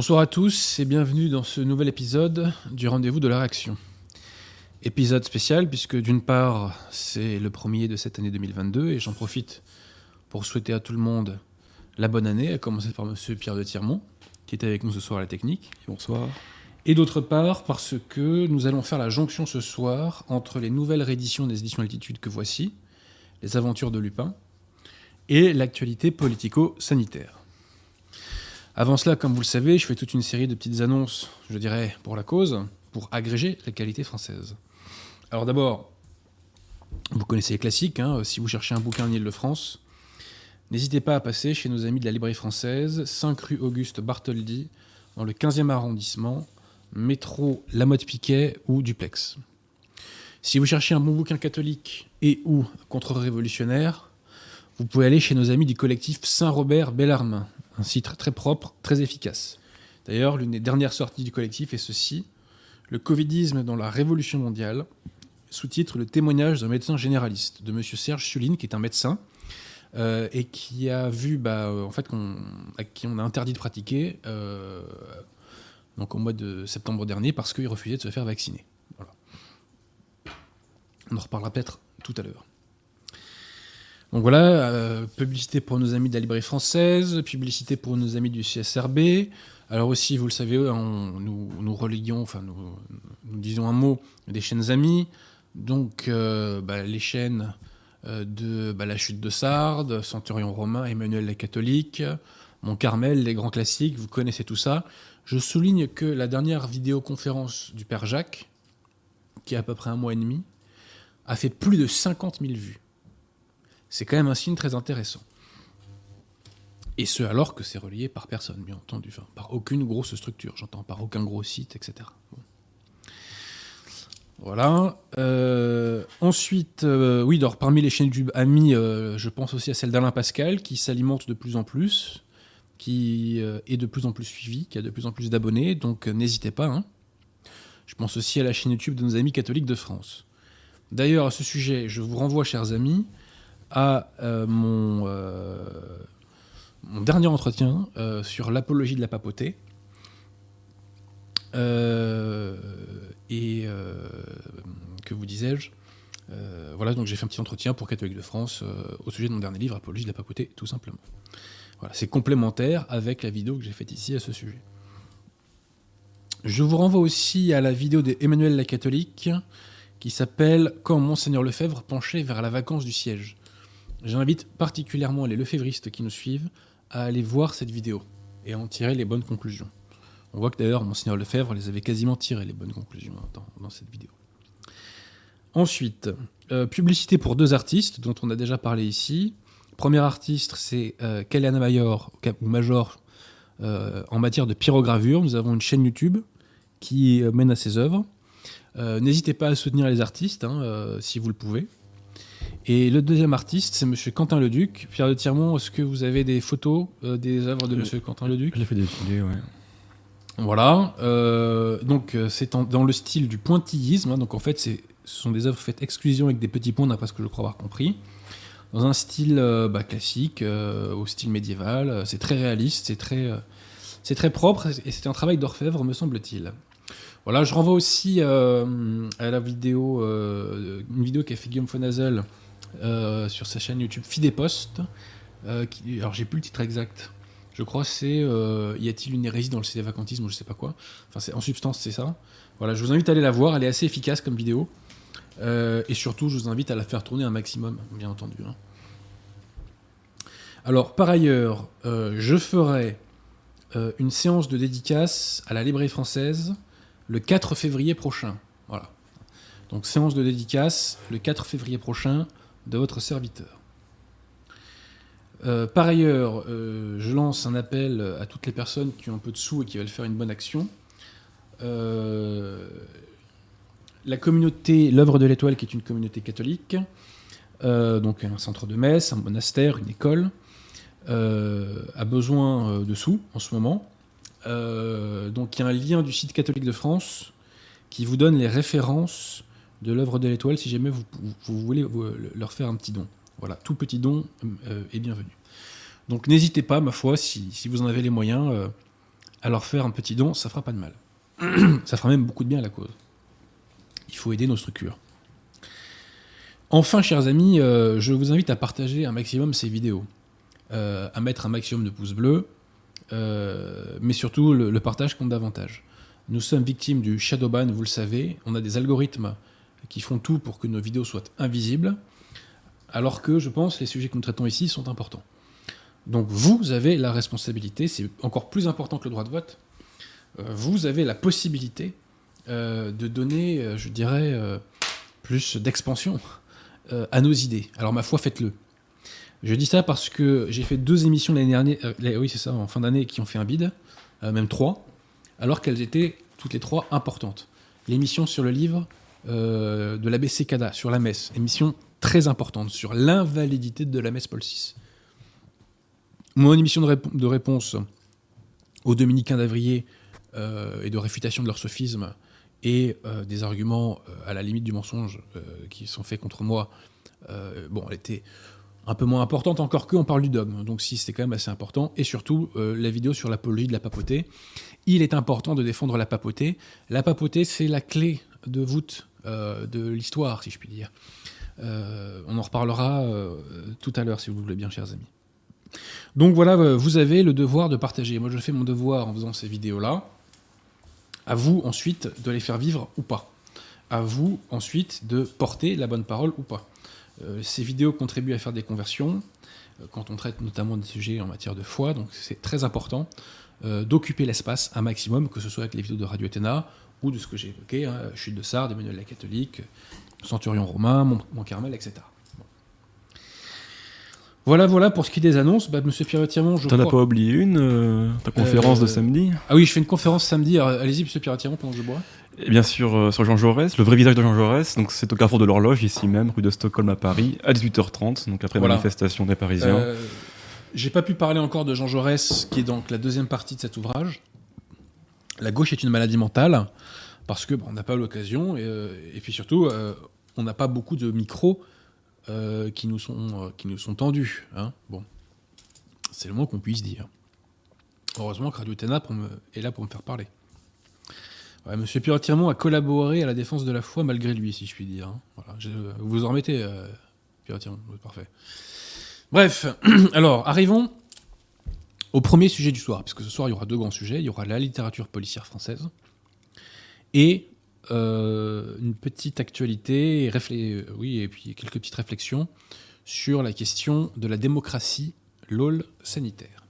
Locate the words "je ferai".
252.18-252.98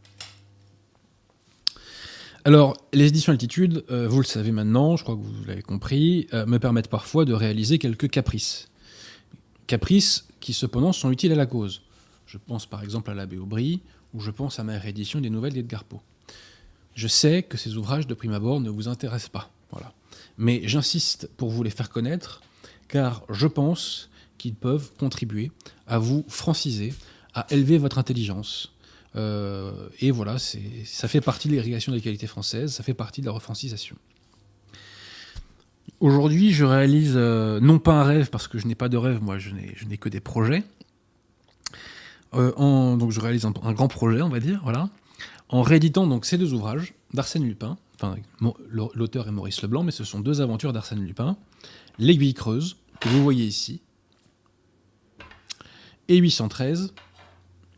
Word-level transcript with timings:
Alors, 2.45 2.77
les 2.95 3.09
éditions 3.09 3.33
Altitude, 3.33 3.85
euh, 3.91 4.09
vous 4.09 4.21
le 4.21 4.25
savez 4.25 4.51
maintenant, 4.51 4.97
je 4.97 5.03
crois 5.03 5.15
que 5.15 5.21
vous 5.21 5.45
l'avez 5.45 5.63
compris, 5.63 6.27
me 6.33 6.59
permettent 6.59 6.89
parfois 6.89 7.27
de 7.27 7.35
réaliser 7.35 7.79
quelques 7.79 8.09
caprices. 8.09 8.71
Caprices 9.67 10.27
qui 10.41 10.55
cependant 10.55 10.93
sont 10.93 11.11
utiles 11.11 11.33
à 11.33 11.37
la 11.37 11.47
cause. 11.47 11.83
Je 12.25 12.39
pense 12.39 12.65
par 12.65 12.83
exemple 12.83 13.11
à 13.11 13.15
l'abbé 13.15 13.37
Aubry, 13.37 13.83
ou 14.15 14.21
je 14.21 14.31
pense 14.31 14.59
à 14.59 14.65
ma 14.65 14.79
réédition 14.79 15.21
des 15.21 15.31
nouvelles 15.31 15.53
d'Edgar 15.53 15.85
Poe. 15.85 16.01
Je 16.95 17.09
sais 17.09 17.43
que 17.43 17.57
ces 17.57 17.77
ouvrages 17.77 18.07
de 18.07 18.15
prime 18.15 18.33
abord 18.33 18.61
ne 18.61 18.71
vous 18.71 18.89
intéressent 18.89 19.31
pas. 19.31 19.51
Voilà 19.71 19.93
mais 20.41 20.63
j'insiste 20.65 21.29
pour 21.37 21.51
vous 21.51 21.63
les 21.63 21.71
faire 21.71 21.91
connaître, 21.91 22.41
car 22.89 23.23
je 23.29 23.47
pense 23.47 24.09
qu'ils 24.39 24.55
peuvent 24.55 24.91
contribuer 24.99 25.53
à 25.87 25.99
vous 25.99 26.25
franciser, 26.29 26.95
à 27.35 27.47
élever 27.51 27.77
votre 27.77 27.99
intelligence. 27.99 28.73
Euh, 29.17 29.89
et 30.01 30.11
voilà, 30.11 30.39
ça 30.39 31.09
fait 31.09 31.21
partie 31.21 31.49
de 31.49 31.53
l'irrigation 31.53 31.93
des 31.93 32.01
qualités 32.01 32.27
françaises, 32.27 32.73
ça 32.73 32.83
fait 32.83 32.95
partie 32.95 33.21
de 33.21 33.27
la 33.27 33.33
refrancisation. 33.33 33.97
Aujourd'hui, 36.01 36.53
je 36.55 36.65
réalise 36.65 37.13
euh, 37.17 37.61
non 37.61 37.79
pas 37.79 37.93
un 37.93 38.05
rêve, 38.05 38.31
parce 38.31 38.49
que 38.49 38.59
je 38.59 38.67
n'ai 38.67 38.75
pas 38.75 38.89
de 38.89 38.97
rêve, 38.97 39.23
moi 39.23 39.39
je 39.39 39.51
n'ai 39.51 39.99
que 39.99 40.09
des 40.09 40.21
projets. 40.21 40.65
Euh, 42.35 42.97
donc 42.97 43.11
je 43.11 43.21
réalise 43.21 43.45
un, 43.45 43.73
grand 43.73 43.89
projet, 43.89 44.23
on 44.23 44.29
va 44.29 44.41
dire, 44.41 44.61
voilà, 44.63 44.89
en 45.49 45.63
rééditant 45.63 46.07
donc 46.07 46.25
ces 46.25 46.39
deux 46.39 46.53
ouvrages 46.55 46.95
d'Arsène 47.13 47.45
Lupin, 47.45 47.77
enfin, 47.97 48.17
l'auteur 48.71 49.29
est 49.29 49.33
Maurice 49.33 49.63
Leblanc, 49.63 49.83
mais 49.83 49.91
ce 49.91 50.05
sont 50.05 50.21
deux 50.21 50.41
aventures 50.41 50.73
d'Arsène 50.73 51.05
Lupin. 51.05 51.37
L'aiguille 51.99 52.35
creuse, 52.35 52.77
que 53.01 53.09
vous 53.09 53.23
voyez 53.23 53.45
ici, 53.45 53.81
et 56.09 56.17
813, 56.17 56.93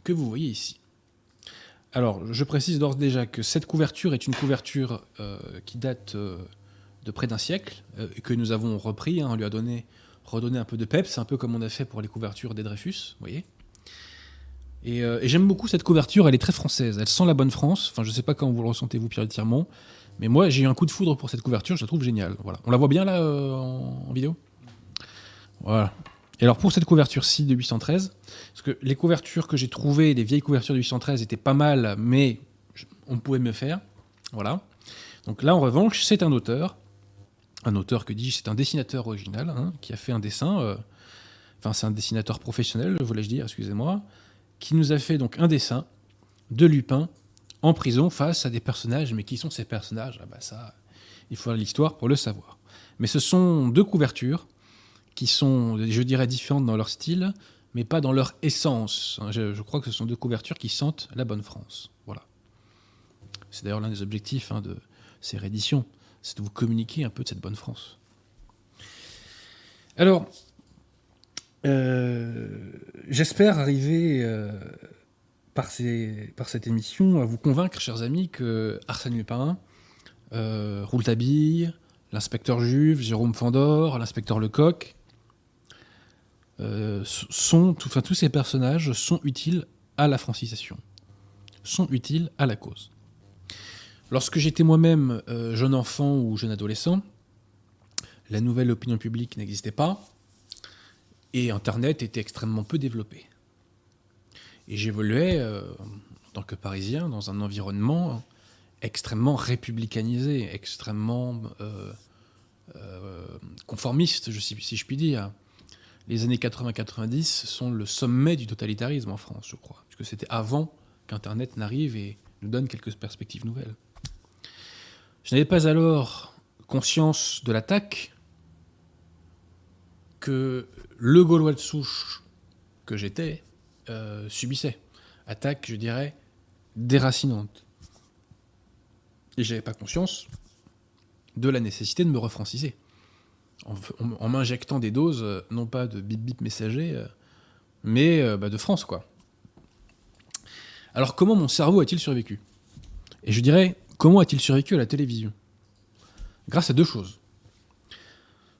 que 0.04 0.12
vous 0.12 0.28
voyez 0.28 0.48
ici. 0.48 0.78
Alors, 1.94 2.32
je 2.32 2.44
précise 2.44 2.78
d'ores 2.78 2.96
déjà 2.96 3.26
que 3.26 3.42
cette 3.42 3.66
couverture 3.66 4.14
est 4.14 4.26
une 4.26 4.34
couverture 4.34 5.04
euh, 5.20 5.38
qui 5.66 5.76
date 5.76 6.14
euh, 6.14 6.38
de 7.04 7.10
près 7.10 7.26
d'un 7.26 7.38
siècle, 7.38 7.82
que 8.22 8.32
nous 8.32 8.52
avons 8.52 8.78
repris, 8.78 9.20
hein, 9.20 9.28
on 9.30 9.36
lui 9.36 9.44
a 9.44 9.50
donné, 9.50 9.86
redonné 10.24 10.58
un 10.58 10.64
peu 10.64 10.76
de 10.76 10.84
peps, 10.84 11.18
un 11.18 11.24
peu 11.24 11.36
comme 11.36 11.54
on 11.54 11.62
a 11.62 11.68
fait 11.68 11.84
pour 11.84 12.00
les 12.00 12.08
couvertures 12.08 12.54
des 12.54 12.62
Dreyfus, 12.62 13.16
vous 13.18 13.26
voyez. 13.26 13.44
Et, 14.84 14.98
et 14.98 15.28
j'aime 15.28 15.46
beaucoup 15.46 15.68
cette 15.68 15.84
couverture, 15.84 16.28
elle 16.28 16.34
est 16.34 16.38
très 16.38 16.52
française, 16.52 16.98
elle 17.00 17.08
sent 17.08 17.24
la 17.24 17.34
bonne 17.34 17.52
France, 17.52 17.90
enfin 17.92 18.02
je 18.02 18.10
sais 18.10 18.22
pas 18.22 18.34
comment 18.34 18.50
vous 18.50 18.62
le 18.62 18.68
ressentez 18.68 18.98
vous 18.98 19.08
Pierre 19.08 19.28
Tirmont, 19.28 19.66
mais 20.18 20.28
moi, 20.28 20.48
j'ai 20.50 20.62
eu 20.62 20.66
un 20.66 20.74
coup 20.74 20.86
de 20.86 20.90
foudre 20.90 21.16
pour 21.16 21.30
cette 21.30 21.42
couverture, 21.42 21.76
je 21.76 21.82
la 21.82 21.86
trouve 21.86 22.02
géniale. 22.02 22.36
Voilà. 22.42 22.60
On 22.64 22.70
la 22.70 22.76
voit 22.76 22.88
bien 22.88 23.04
là 23.04 23.20
euh, 23.20 23.52
en, 23.52 24.12
vidéo? 24.12 24.36
Voilà. 25.60 25.92
Et 26.40 26.44
alors 26.44 26.58
pour 26.58 26.72
cette 26.72 26.84
couverture-ci 26.84 27.44
de 27.44 27.54
813, 27.54 28.12
parce 28.52 28.62
que 28.62 28.78
les 28.82 28.96
couvertures 28.96 29.46
que 29.46 29.56
j'ai 29.56 29.68
trouvées, 29.68 30.12
les 30.14 30.24
vieilles 30.24 30.40
couvertures 30.40 30.74
de 30.74 30.78
813 30.78 31.22
étaient 31.22 31.36
pas 31.36 31.54
mal, 31.54 31.94
mais 31.98 32.40
on 33.06 33.18
pouvait 33.18 33.38
mieux 33.38 33.52
faire. 33.52 33.80
Voilà. 34.32 34.60
Donc 35.26 35.42
là, 35.42 35.54
en 35.54 35.60
revanche, 35.60 36.02
c'est 36.02 36.22
un 36.22 36.32
auteur, 36.32 36.76
un 37.64 37.76
auteur 37.76 38.04
que 38.04 38.12
dis-je, 38.12 38.38
c'est 38.38 38.48
un 38.48 38.54
dessinateur 38.54 39.06
original, 39.06 39.50
hein, 39.50 39.72
qui 39.80 39.92
a 39.92 39.96
fait 39.96 40.10
un 40.10 40.18
dessin, 40.18 40.60
euh, 40.60 40.76
enfin 41.60 41.72
c'est 41.72 41.86
un 41.86 41.92
dessinateur 41.92 42.40
professionnel, 42.40 42.96
voulais-je 43.00 43.28
dire, 43.28 43.44
excusez-moi, 43.44 44.02
qui 44.62 44.76
nous 44.76 44.92
a 44.92 44.98
fait 45.00 45.18
donc 45.18 45.40
un 45.40 45.48
dessin 45.48 45.86
de 46.52 46.66
Lupin 46.66 47.08
en 47.62 47.74
prison 47.74 48.10
face 48.10 48.46
à 48.46 48.50
des 48.50 48.60
personnages. 48.60 49.12
Mais 49.12 49.24
qui 49.24 49.36
sont 49.36 49.50
ces 49.50 49.64
personnages? 49.64 50.20
Ah 50.22 50.26
bah 50.26 50.36
Ça, 50.38 50.76
il 51.30 51.36
faut 51.36 51.52
l'histoire 51.52 51.98
pour 51.98 52.08
le 52.08 52.14
savoir. 52.14 52.58
Mais 53.00 53.08
ce 53.08 53.18
sont 53.18 53.68
deux 53.68 53.82
couvertures 53.82 54.46
qui 55.16 55.26
sont, 55.26 55.78
je 55.78 56.02
dirais, 56.02 56.28
différentes 56.28 56.64
dans 56.64 56.76
leur 56.76 56.88
style, 56.88 57.34
mais 57.74 57.82
pas 57.82 58.00
dans 58.00 58.12
leur 58.12 58.34
essence. 58.42 59.18
Je, 59.30 59.60
crois 59.62 59.80
que 59.80 59.86
ce 59.86 59.96
sont 59.96 60.06
deux 60.06 60.16
couvertures 60.16 60.56
qui 60.56 60.68
sentent 60.68 61.08
la 61.16 61.24
bonne 61.24 61.42
France. 61.42 61.90
Voilà. 62.06 62.22
C'est 63.50 63.64
d'ailleurs 63.64 63.80
l'un 63.80 63.90
des 63.90 64.00
objectifs 64.00 64.52
hein, 64.52 64.60
de 64.60 64.76
ces 65.20 65.38
rééditions, 65.38 65.84
c'est 66.22 66.36
de 66.38 66.42
vous 66.42 66.50
communiquer 66.50 67.02
un 67.02 67.10
peu 67.10 67.24
de 67.24 67.28
cette 67.28 67.40
bonne 67.40 67.56
France. 67.56 67.98
Alors, 69.96 70.30
j'espère 71.64 73.58
arriver 73.58 74.24
euh, 74.24 74.50
par, 75.54 75.70
cette 75.70 76.66
émission 76.66 77.20
à 77.20 77.24
vous 77.24 77.38
convaincre, 77.38 77.80
chers 77.80 78.02
amis, 78.02 78.28
que 78.28 78.80
Arsène 78.88 79.14
Lupin, 79.14 79.58
euh, 80.32 80.84
Rouletabille, 80.84 81.72
l'inspecteur 82.12 82.60
Juve, 82.60 83.00
Jérôme 83.00 83.34
Fandor, 83.34 83.98
l'inspecteur 83.98 84.38
Lecoq, 84.38 84.94
euh, 86.60 87.02
sont, 87.04 87.74
tous 87.74 88.14
ces 88.14 88.28
personnages 88.28 88.92
sont 88.92 89.20
utiles 89.24 89.66
à 89.96 90.08
la 90.08 90.18
francisation, 90.18 90.78
sont 91.64 91.88
utiles 91.90 92.30
à 92.38 92.46
la 92.46 92.56
cause. 92.56 92.90
Lorsque 94.10 94.38
j'étais 94.38 94.62
moi-même 94.62 95.22
euh, 95.28 95.54
jeune 95.56 95.74
enfant 95.74 96.16
ou 96.18 96.36
jeune 96.36 96.50
adolescent, 96.50 97.02
la 98.30 98.40
nouvelle 98.40 98.70
opinion 98.70 98.98
publique 98.98 99.36
n'existait 99.36 99.70
pas 99.70 100.02
et 101.34 101.50
Internet 101.50 102.02
était 102.02 102.20
extrêmement 102.20 102.64
peu 102.64 102.78
développé. 102.78 103.26
Et 104.68 104.76
j'évoluais 104.76 105.38
euh, 105.38 105.62
en 105.80 106.30
tant 106.32 106.42
que 106.42 106.54
Parisien 106.54 107.08
dans 107.08 107.30
un 107.30 107.40
environnement 107.40 108.22
extrêmement 108.80 109.36
républicanisé, 109.36 110.52
extrêmement 110.52 111.42
conformiste, 113.66 114.30
je 114.30 114.40
sais, 114.40 114.56
si 114.58 114.76
je 114.76 114.86
puis 114.86 114.96
dire 114.96 115.30
les 116.08 116.24
années 116.24 116.36
80-90 116.36 117.46
sont 117.46 117.70
le 117.70 117.86
sommet 117.86 118.36
du 118.36 118.46
totalitarisme 118.46 119.10
en 119.10 119.16
France, 119.16 119.46
je 119.48 119.56
crois, 119.56 119.84
puisque 119.88 120.08
c'était 120.08 120.26
avant 120.28 120.74
qu'Internet 121.06 121.56
n'arrive 121.56 121.96
et 121.96 122.16
nous 122.42 122.48
donne 122.48 122.68
quelques 122.68 122.94
perspectives 122.94 123.46
nouvelles. 123.46 123.74
Je 125.24 125.34
n'avais 125.34 125.44
pas 125.44 125.68
alors 125.68 126.34
conscience 126.66 127.42
de 127.44 127.52
l'attaque 127.52 128.12
que 130.18 130.68
le 131.04 131.24
Gaulois 131.24 131.52
de 131.52 131.58
souche 131.58 132.22
que 132.86 132.96
j'étais 132.96 133.42
euh, 133.90 134.28
subissait. 134.28 134.78
Attaque, 135.26 135.66
je 135.68 135.74
dirais, 135.74 136.14
déracinante. 136.76 137.66
Et 139.36 139.42
j'avais 139.42 139.62
pas 139.62 139.74
conscience 139.74 140.28
de 141.36 141.48
la 141.48 141.58
nécessité 141.58 142.04
de 142.04 142.08
me 142.08 142.18
refranciser 142.18 142.76
en, 143.64 144.28
m'injectant 144.28 144.78
des 144.78 144.92
doses, 144.92 145.24
euh, 145.24 145.40
non 145.50 145.66
pas 145.66 145.88
de 145.88 146.00
bip 146.00 146.20
bip 146.20 146.40
messager, 146.40 146.92
euh, 146.94 147.06
mais 147.82 148.36
bah, 148.36 148.48
de 148.48 148.56
France, 148.56 148.84
quoi. 148.84 149.04
Alors 150.94 151.16
comment 151.16 151.34
mon 151.34 151.48
cerveau 151.48 151.80
a-t-il 151.80 151.98
survécu? 151.98 152.38
Et 153.24 153.32
je 153.32 153.40
dirais, 153.40 153.76
comment 153.98 154.20
a-t-il 154.20 154.40
survécu 154.40 154.76
à 154.76 154.78
la 154.78 154.86
télévision? 154.86 155.32
Grâce 156.48 156.70
à 156.70 156.74
deux 156.74 156.84
choses. 156.84 157.18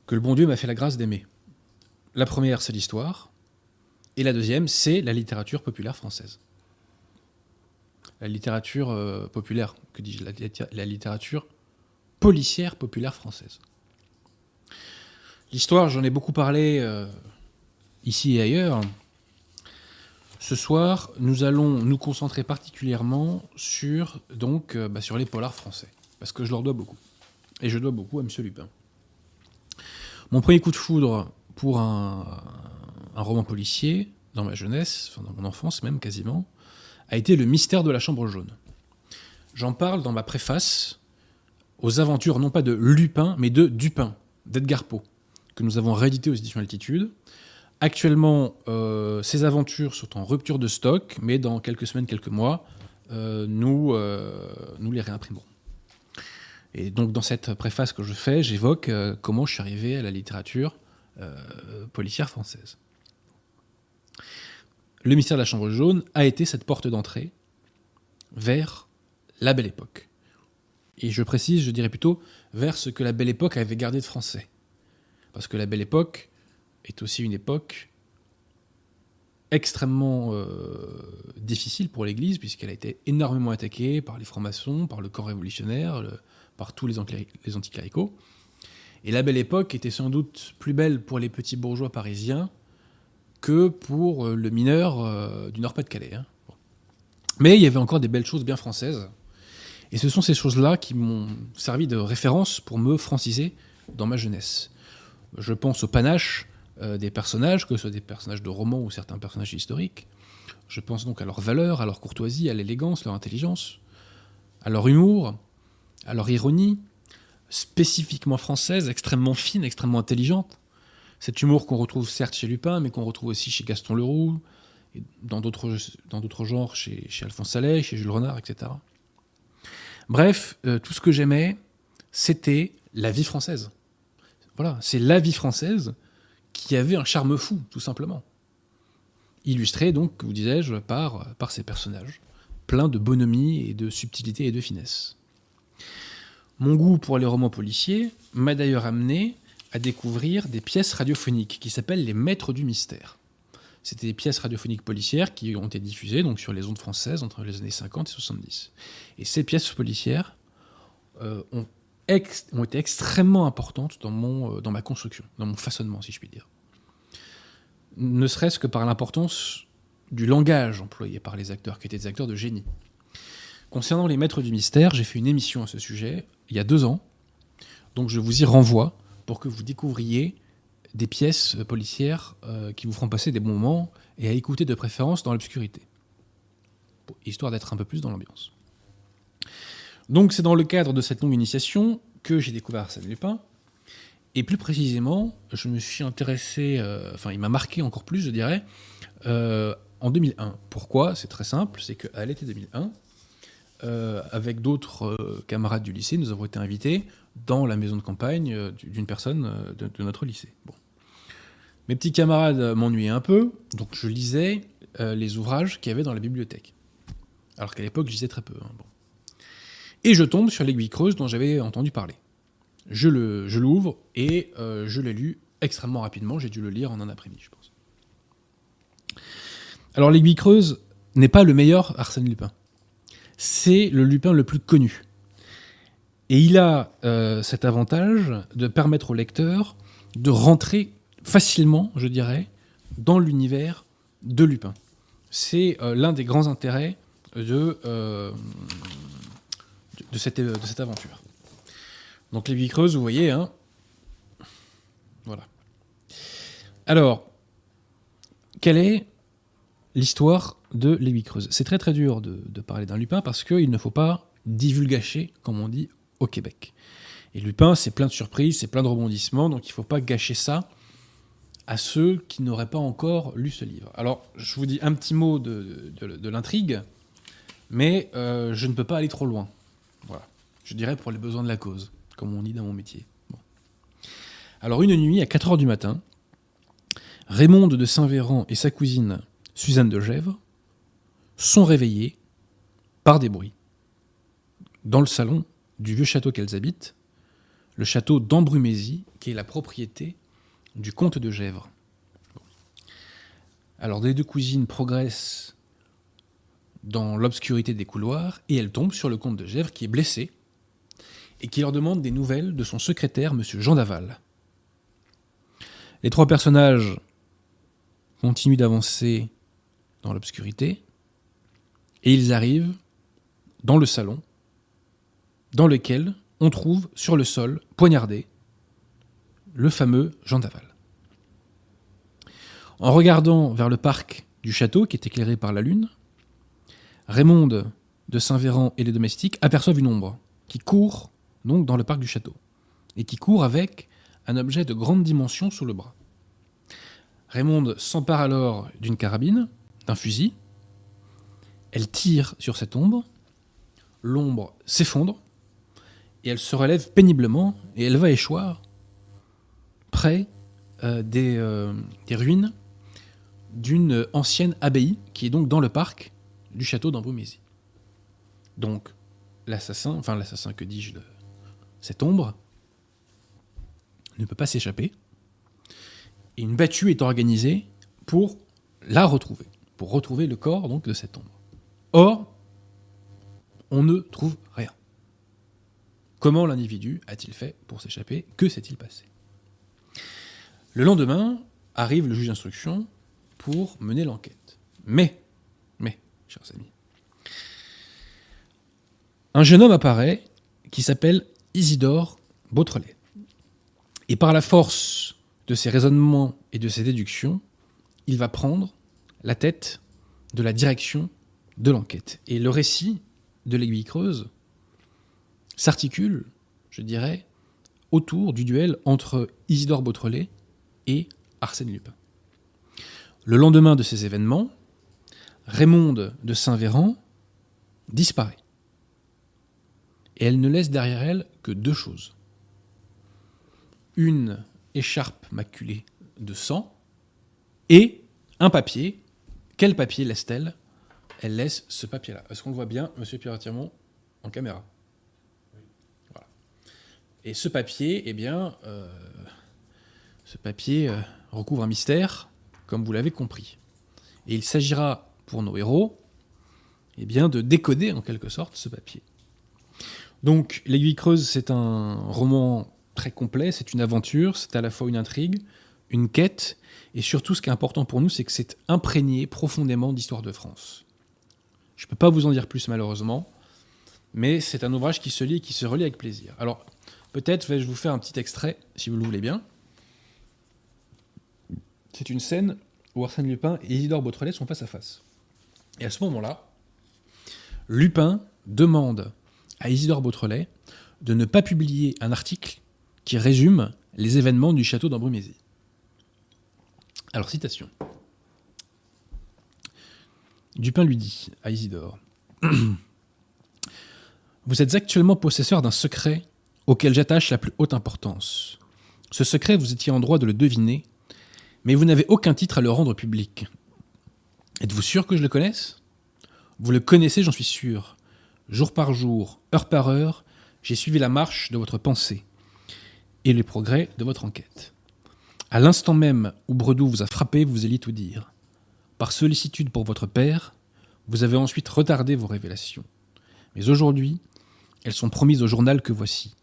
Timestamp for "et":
4.17-4.23, 18.37-18.43, 27.61-27.69, 56.75-56.91, 70.99-71.11, 89.05-89.11, 99.91-99.99, 143.69-143.75, 144.47-144.53, 158.09-158.13, 159.19-159.25, 184.19-184.29, 194.35-194.43, 220.05-220.15, 224.17-224.53, 236.29-236.39, 267.35-267.41, 288.49-288.55, 308.49-308.57, 311.41-311.49, 322.03-322.15, 338.77-338.85, 342.97-343.05, 356.25-356.31, 357.77-357.85, 376.37-376.43, 404.09-404.17, 406.53-406.59, 412.27-412.39, 420.87-421.09, 430.17-430.25, 437.69-438.03, 447.25-447.33, 454.27-454.35, 466.95-467.03, 475.37-475.41, 483.63-483.75, 485.81-485.85, 523.25-523.33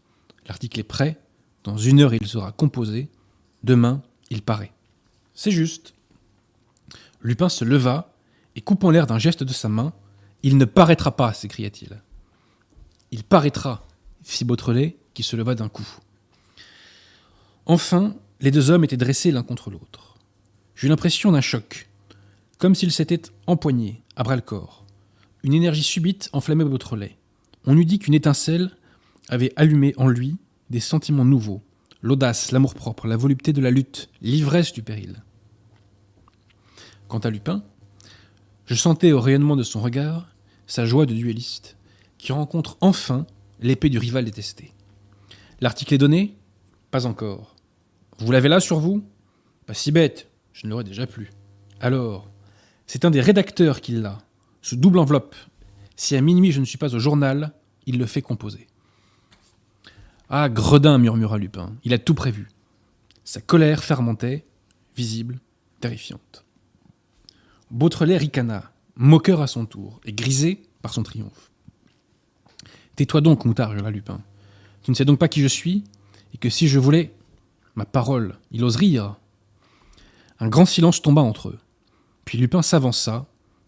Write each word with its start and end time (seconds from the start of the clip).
L'article 0.46 0.78
est 0.78 0.84
prêt, 0.84 1.18
dans 1.64 1.76
une 1.76 1.98
heure 1.98 2.14
il 2.14 2.24
sera 2.28 2.52
composé, 2.52 3.08
demain 3.64 4.00
il 4.30 4.42
paraît. 4.42 4.72
C'est 5.34 5.50
juste. 5.50 5.92
Lupin 7.20 7.48
se 7.48 7.64
leva 7.64 8.14
et 8.54 8.60
coupant 8.60 8.92
l'air 8.92 9.08
d'un 9.08 9.18
geste 9.18 9.42
de 9.42 9.52
sa 9.52 9.68
main, 9.68 9.92
Il 10.44 10.56
ne 10.56 10.64
paraîtra 10.64 11.16
pas, 11.16 11.34
s'écria-t-il. 11.34 12.00
Il 13.10 13.24
paraîtra, 13.24 13.84
fit 14.22 14.44
Beautrelet, 14.44 14.96
qui 15.14 15.24
se 15.24 15.34
leva 15.34 15.56
d'un 15.56 15.68
coup. 15.68 15.98
Enfin, 17.66 18.14
les 18.40 18.50
deux 18.50 18.70
hommes 18.70 18.84
étaient 18.84 18.96
dressés 18.96 19.30
l'un 19.30 19.42
contre 19.42 19.70
l'autre. 19.70 20.18
J'eus 20.74 20.88
l'impression 20.88 21.32
d'un 21.32 21.40
choc, 21.40 21.88
comme 22.58 22.74
s'ils 22.74 22.92
s'étaient 22.92 23.22
empoignés, 23.46 24.02
à 24.16 24.22
bras 24.22 24.36
le 24.36 24.42
corps. 24.42 24.86
Une 25.42 25.52
énergie 25.52 25.82
subite 25.82 26.30
enflammait 26.32 26.64
Beautrelet. 26.64 27.16
On 27.66 27.76
eût 27.76 27.84
dit 27.84 27.98
qu'une 27.98 28.14
étincelle 28.14 28.70
avait 29.28 29.52
allumé 29.56 29.94
en 29.96 30.08
lui 30.08 30.36
des 30.70 30.80
sentiments 30.80 31.24
nouveaux, 31.24 31.62
l'audace, 32.02 32.52
l'amour-propre, 32.52 33.06
la 33.06 33.16
volupté 33.16 33.52
de 33.52 33.60
la 33.60 33.70
lutte, 33.70 34.08
l'ivresse 34.22 34.72
du 34.72 34.82
péril. 34.82 35.22
Quant 37.08 37.18
à 37.18 37.30
Lupin, 37.30 37.62
je 38.66 38.74
sentais 38.74 39.12
au 39.12 39.20
rayonnement 39.20 39.56
de 39.56 39.62
son 39.62 39.80
regard 39.80 40.28
sa 40.66 40.86
joie 40.86 41.04
de 41.04 41.14
duelliste, 41.14 41.76
qui 42.16 42.32
rencontre 42.32 42.78
enfin 42.80 43.26
l'épée 43.60 43.88
du 43.88 43.98
rival 43.98 44.24
détesté. 44.24 44.72
L'article 45.60 45.94
est 45.94 45.98
donné 45.98 46.36
Pas 46.90 47.06
encore. 47.06 47.56
Vous 48.20 48.32
l'avez 48.32 48.48
là 48.48 48.60
sur 48.60 48.78
vous? 48.78 49.02
Pas 49.66 49.72
si 49.72 49.92
bête, 49.92 50.28
je 50.52 50.66
ne 50.66 50.70
l'aurais 50.70 50.84
déjà 50.84 51.06
plus. 51.06 51.30
Alors, 51.80 52.28
c'est 52.86 53.06
un 53.06 53.10
des 53.10 53.22
rédacteurs 53.22 53.80
qui 53.80 53.92
l'a, 53.92 54.18
ce 54.60 54.74
double 54.74 54.98
enveloppe. 54.98 55.34
Si 55.96 56.14
à 56.16 56.20
minuit 56.20 56.52
je 56.52 56.60
ne 56.60 56.66
suis 56.66 56.76
pas 56.76 56.94
au 56.94 56.98
journal, 56.98 57.52
il 57.86 57.98
le 57.98 58.04
fait 58.04 58.20
composer. 58.20 58.66
Ah, 60.28 60.48
gredin, 60.50 60.98
murmura 60.98 61.38
Lupin, 61.38 61.72
il 61.82 61.94
a 61.94 61.98
tout 61.98 62.14
prévu. 62.14 62.48
Sa 63.24 63.40
colère 63.40 63.82
fermentait, 63.82 64.44
visible, 64.96 65.40
terrifiante. 65.80 66.44
Beautrelet 67.70 68.18
ricana, 68.18 68.70
moqueur 68.96 69.40
à 69.40 69.46
son 69.46 69.64
tour, 69.64 69.98
et 70.04 70.12
grisé 70.12 70.62
par 70.82 70.92
son 70.92 71.02
triomphe. 71.02 71.50
Tais-toi 72.96 73.22
donc, 73.22 73.46
moutard, 73.46 73.72
hurla 73.72 73.90
Lupin. 73.90 74.20
Tu 74.82 74.90
ne 74.90 74.96
sais 74.96 75.06
donc 75.06 75.18
pas 75.18 75.28
qui 75.28 75.40
je 75.40 75.48
suis, 75.48 75.84
et 76.34 76.38
que 76.38 76.50
si 76.50 76.68
je 76.68 76.78
voulais. 76.78 77.14
Ma 77.80 77.86
parole, 77.86 78.36
il 78.50 78.62
ose 78.62 78.76
rire. 78.76 79.16
Un 80.38 80.48
grand 80.48 80.66
silence 80.66 81.00
tomba 81.00 81.22
entre 81.22 81.48
eux. 81.48 81.58
Puis 82.26 82.36
Lupin 82.36 82.60
s'avança, 82.60 83.24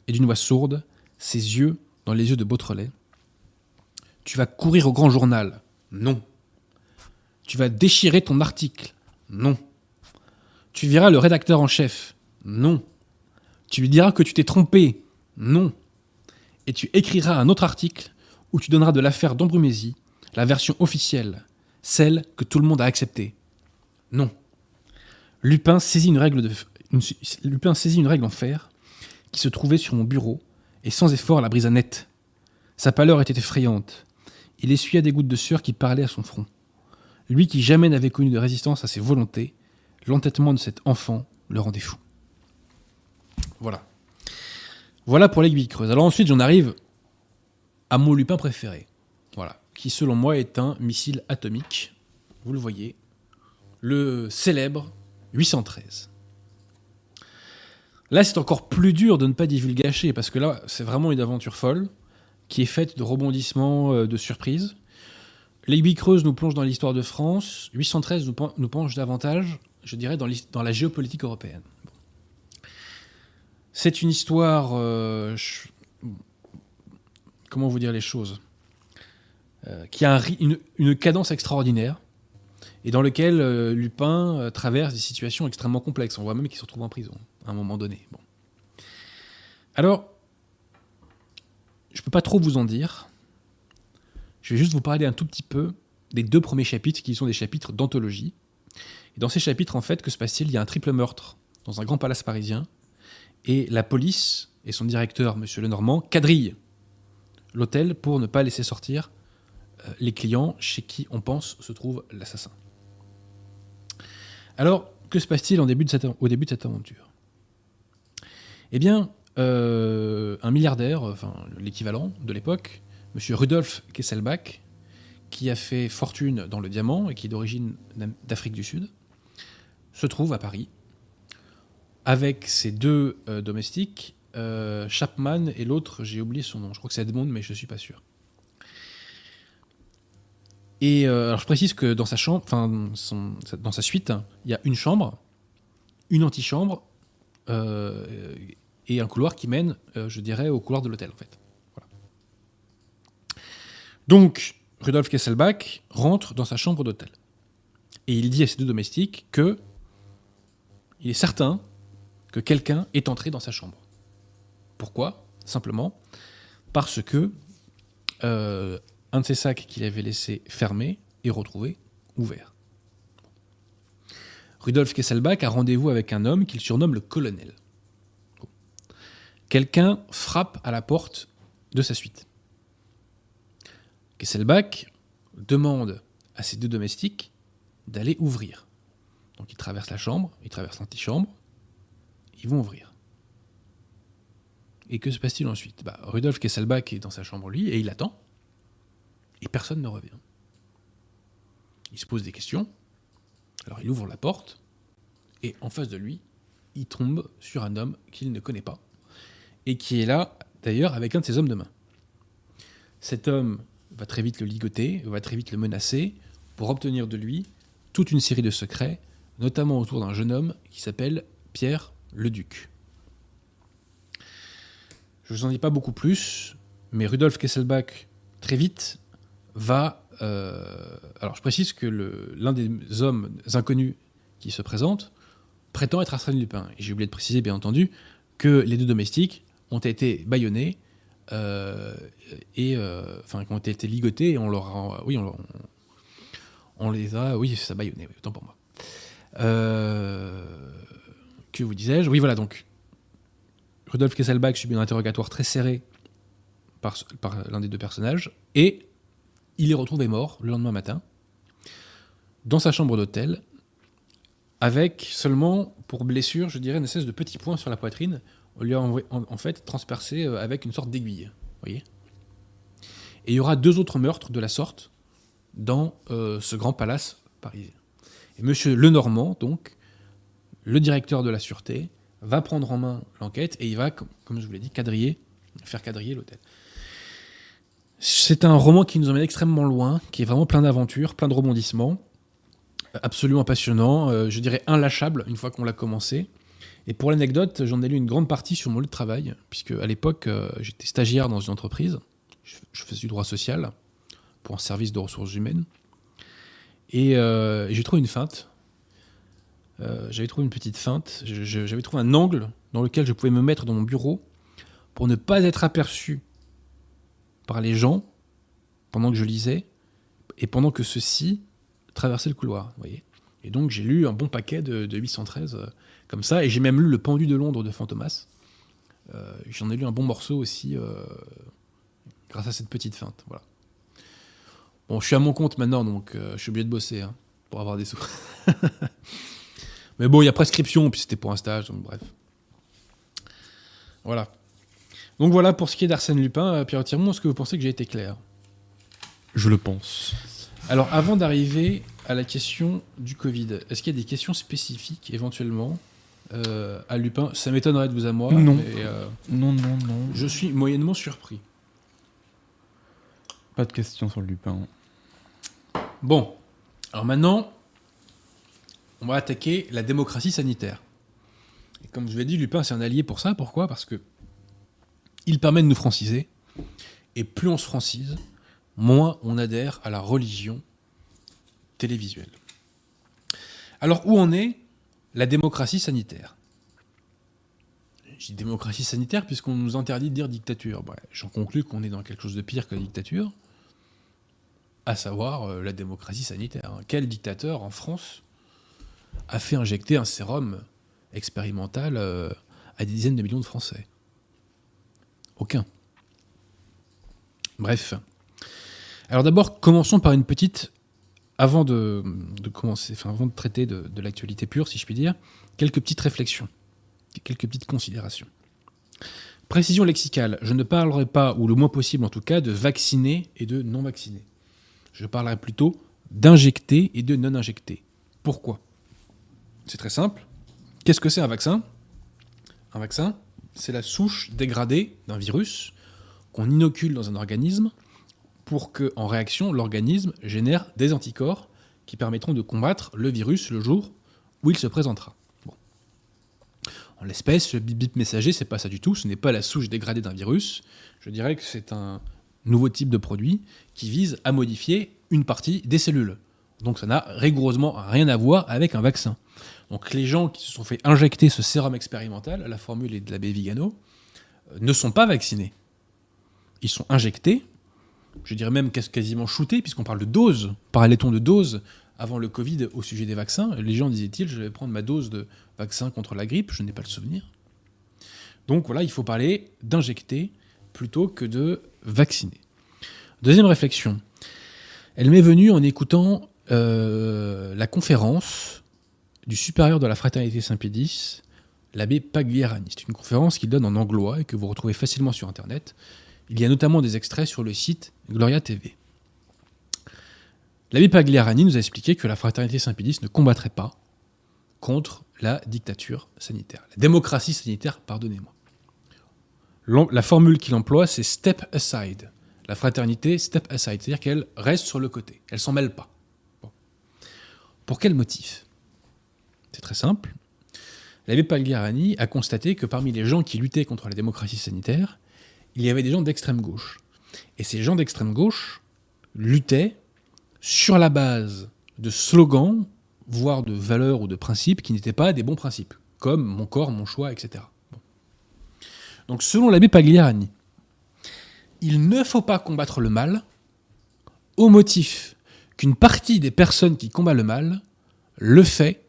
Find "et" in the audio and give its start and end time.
0.06-0.12, 16.66-16.74, 30.84-30.90, 82.84-82.90, 99.16-99.20, 103.44-103.66, 104.64-104.72, 127.10-127.14, 135.56-135.64, 140.82-141.06, 147.48-149.00, 158.08-158.18, 194.88-194.98, 197.68-197.78, 199.42-199.48, 205.42-205.54, 209.66-209.76, 236.78-236.82, 242.56-242.76, 244.32-244.38, 258.54-258.86, 273.26-273.32, 278.38-278.42, 283.58-283.68, 296.88-296.94, 306.90-307.16, 320.38-320.46, 323.44-323.50, 326.44-326.50, 371.84-371.88, 377.14-377.24, 423.36-423.46, 426.94-427.02, 494.20-494.24, 527.38-527.44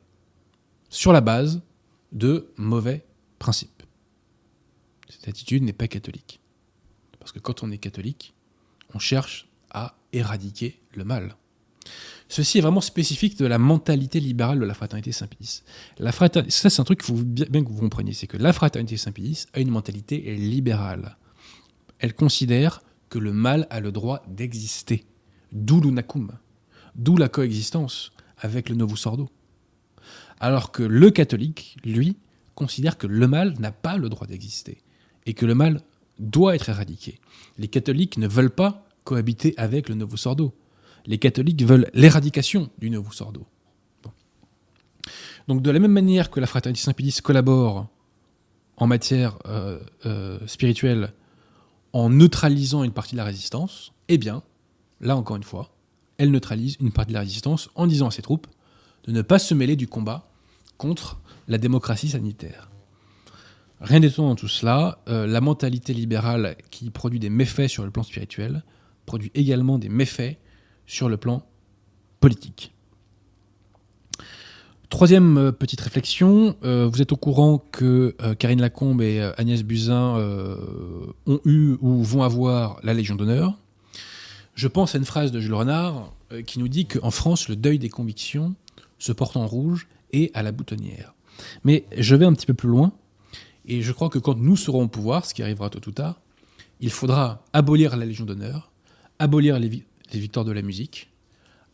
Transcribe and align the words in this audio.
sur 0.93 1.11
la 1.11 1.21
base 1.21 1.61
de 2.11 2.53
mauvais 2.55 3.03
principes. 3.39 3.81
Cette 5.09 5.27
attitude 5.27 5.63
n'est 5.63 5.73
pas 5.73 5.87
catholique. 5.87 6.39
Parce 7.19 7.31
que 7.31 7.39
quand 7.39 7.63
on 7.63 7.71
est 7.71 7.79
catholique, 7.79 8.35
on 8.93 8.99
cherche 8.99 9.49
à 9.71 9.95
éradiquer 10.11 10.79
le 10.93 11.03
mal. 11.03 11.35
Ceci 12.29 12.59
est 12.59 12.61
vraiment 12.61 12.79
spécifique 12.79 13.39
de 13.39 13.47
la 13.47 13.57
mentalité 13.57 14.19
libérale 14.19 14.59
de 14.59 14.65
la 14.65 14.75
fraternité 14.75 15.11
Saint-Pédis. 15.11 15.63
Ça, 15.99 16.69
c'est 16.69 16.79
un 16.79 16.83
truc 16.83 17.03
qu'il 17.03 17.15
faut 17.15 17.23
bien, 17.23 17.63
que 17.63 17.69
vous 17.69 17.79
compreniez, 17.79 18.13
c'est 18.13 18.27
que 18.27 18.37
la 18.37 18.53
fraternité 18.53 18.95
Saint-Pédis 18.95 19.47
a 19.53 19.61
une 19.61 19.71
mentalité 19.71 20.35
libérale. 20.35 21.17
Elle 21.97 22.13
considère 22.13 22.83
que 23.09 23.17
le 23.17 23.33
mal 23.33 23.65
a 23.71 23.79
le 23.79 23.91
droit 23.91 24.23
d'exister. 24.27 25.05
D'où 25.51 25.81
l'unakum, 25.81 26.31
d'où 26.95 27.17
la 27.17 27.29
coexistence 27.29 28.11
avec 28.37 28.69
le 28.69 28.75
novus 28.75 29.07
ordo. 29.07 29.29
Alors 30.43 30.73
que 30.73 30.83
le 30.83 31.09
catholique, 31.09 31.77
lui, 31.85 32.17
considère 32.53 32.97
que 32.97 33.07
le 33.07 33.29
mal 33.29 33.53
n'a 33.59 33.71
pas 33.71 33.95
le 33.95 34.09
droit 34.09 34.27
d'exister 34.27 34.83
et 35.25 35.33
que 35.33 35.45
le 35.45 35.55
mal 35.55 35.79
doit 36.19 36.53
être 36.53 36.67
éradiqué. 36.67 37.21
Les 37.57 37.69
catholiques 37.69 38.17
ne 38.17 38.27
veulent 38.27 38.53
pas 38.53 38.85
cohabiter 39.05 39.53
avec 39.55 39.87
le 39.87 39.95
novus 39.95 40.25
ordo. 40.25 40.53
Les 41.05 41.17
catholiques 41.17 41.63
veulent 41.63 41.89
l'éradication 41.93 42.69
du 42.77 42.89
novus 42.89 43.21
ordo. 43.21 43.47
Donc 45.47 45.61
de 45.61 45.71
la 45.71 45.79
même 45.79 45.93
manière 45.93 46.29
que 46.29 46.41
la 46.41 46.45
fraternité 46.45 46.83
Saint-Pédis 46.83 47.21
collabore 47.23 47.87
en 48.75 48.85
matière 48.85 49.39
euh, 49.45 49.79
euh, 50.05 50.45
spirituelle 50.45 51.13
en 51.93 52.09
neutralisant 52.09 52.83
une 52.83 52.91
partie 52.91 53.13
de 53.13 53.17
la 53.19 53.23
résistance, 53.23 53.93
eh 54.09 54.17
bien, 54.17 54.43
là 54.99 55.15
encore 55.15 55.37
une 55.37 55.43
fois, 55.43 55.73
elle 56.17 56.31
neutralise 56.31 56.75
une 56.81 56.91
partie 56.91 57.11
de 57.11 57.13
la 57.13 57.21
résistance 57.21 57.69
en 57.75 57.87
disant 57.87 58.07
à 58.07 58.11
ses 58.11 58.21
troupes 58.21 58.47
de 59.05 59.13
ne 59.13 59.21
pas 59.21 59.39
se 59.39 59.53
mêler 59.53 59.77
du 59.77 59.87
combat 59.87 60.29
contre 60.77 61.19
la 61.47 61.57
démocratie 61.57 62.09
sanitaire. 62.09 62.69
Rien 63.83 63.99
d'étonnant 63.99 64.29
dans 64.29 64.35
tout 64.35 64.47
cela, 64.47 64.99
euh, 65.09 65.27
la 65.27 65.41
mentalité 65.41 65.93
libérale 65.93 66.55
qui 66.71 66.89
produit 66.89 67.19
des 67.19 67.29
méfaits 67.29 67.67
sur 67.67 67.83
le 67.83 67.91
plan 67.91 68.03
spirituel 68.03 68.63
produit 69.05 69.29
également 69.35 69.77
des 69.77 69.89
méfaits 69.89 70.37
sur 70.87 71.09
le 71.09 71.17
plan 71.17 71.45
politique. 72.21 72.73
Troisième 74.89 75.37
euh, 75.37 75.51
petite 75.51 75.81
réflexion, 75.81 76.55
euh, 76.63 76.87
vous 76.87 77.01
êtes 77.01 77.11
au 77.11 77.17
courant 77.17 77.57
que 77.57 78.15
Karine 78.39 78.61
Lacombe 78.61 79.01
et 79.01 79.19
Agnès 79.37 79.63
Buzyn 79.63 80.17
ont 81.25 81.39
eu 81.43 81.75
ou 81.81 82.03
vont 82.03 82.23
avoir 82.23 82.79
la 82.83 82.93
Légion 82.93 83.15
d'honneur. 83.15 83.57
Je 84.55 84.69
pense 84.69 84.95
à 84.95 84.97
une 84.97 85.05
phrase 85.05 85.33
de 85.33 85.41
Jules 85.41 85.55
Renard 85.55 86.13
qui 86.45 86.59
nous 86.59 86.69
dit 86.69 86.85
qu'en 86.85 87.11
France, 87.11 87.49
le 87.49 87.57
deuil 87.57 87.79
des 87.79 87.89
convictions 87.89 88.55
se 88.97 89.11
porte 89.11 89.35
en 89.35 89.45
rouge 89.45 89.87
et 90.13 90.31
à 90.33 90.43
la 90.43 90.51
boutonnière. 90.51 91.13
Mais 91.63 91.85
je 91.97 92.15
vais 92.15 92.25
un 92.25 92.33
petit 92.33 92.45
peu 92.45 92.53
plus 92.53 92.69
loin, 92.69 92.93
et 93.65 93.81
je 93.81 93.91
crois 93.91 94.09
que 94.09 94.19
quand 94.19 94.37
nous 94.37 94.55
serons 94.55 94.83
au 94.83 94.87
pouvoir, 94.87 95.25
ce 95.25 95.33
qui 95.33 95.43
arrivera 95.43 95.69
tôt 95.69 95.81
ou 95.87 95.91
tard, 95.91 96.21
il 96.79 96.89
faudra 96.89 97.43
abolir 97.53 97.95
la 97.95 98.05
Légion 98.05 98.25
d'honneur, 98.25 98.71
abolir 99.19 99.59
les, 99.59 99.85
victoires 100.13 100.45
de 100.45 100.51
la 100.51 100.61
musique, 100.61 101.09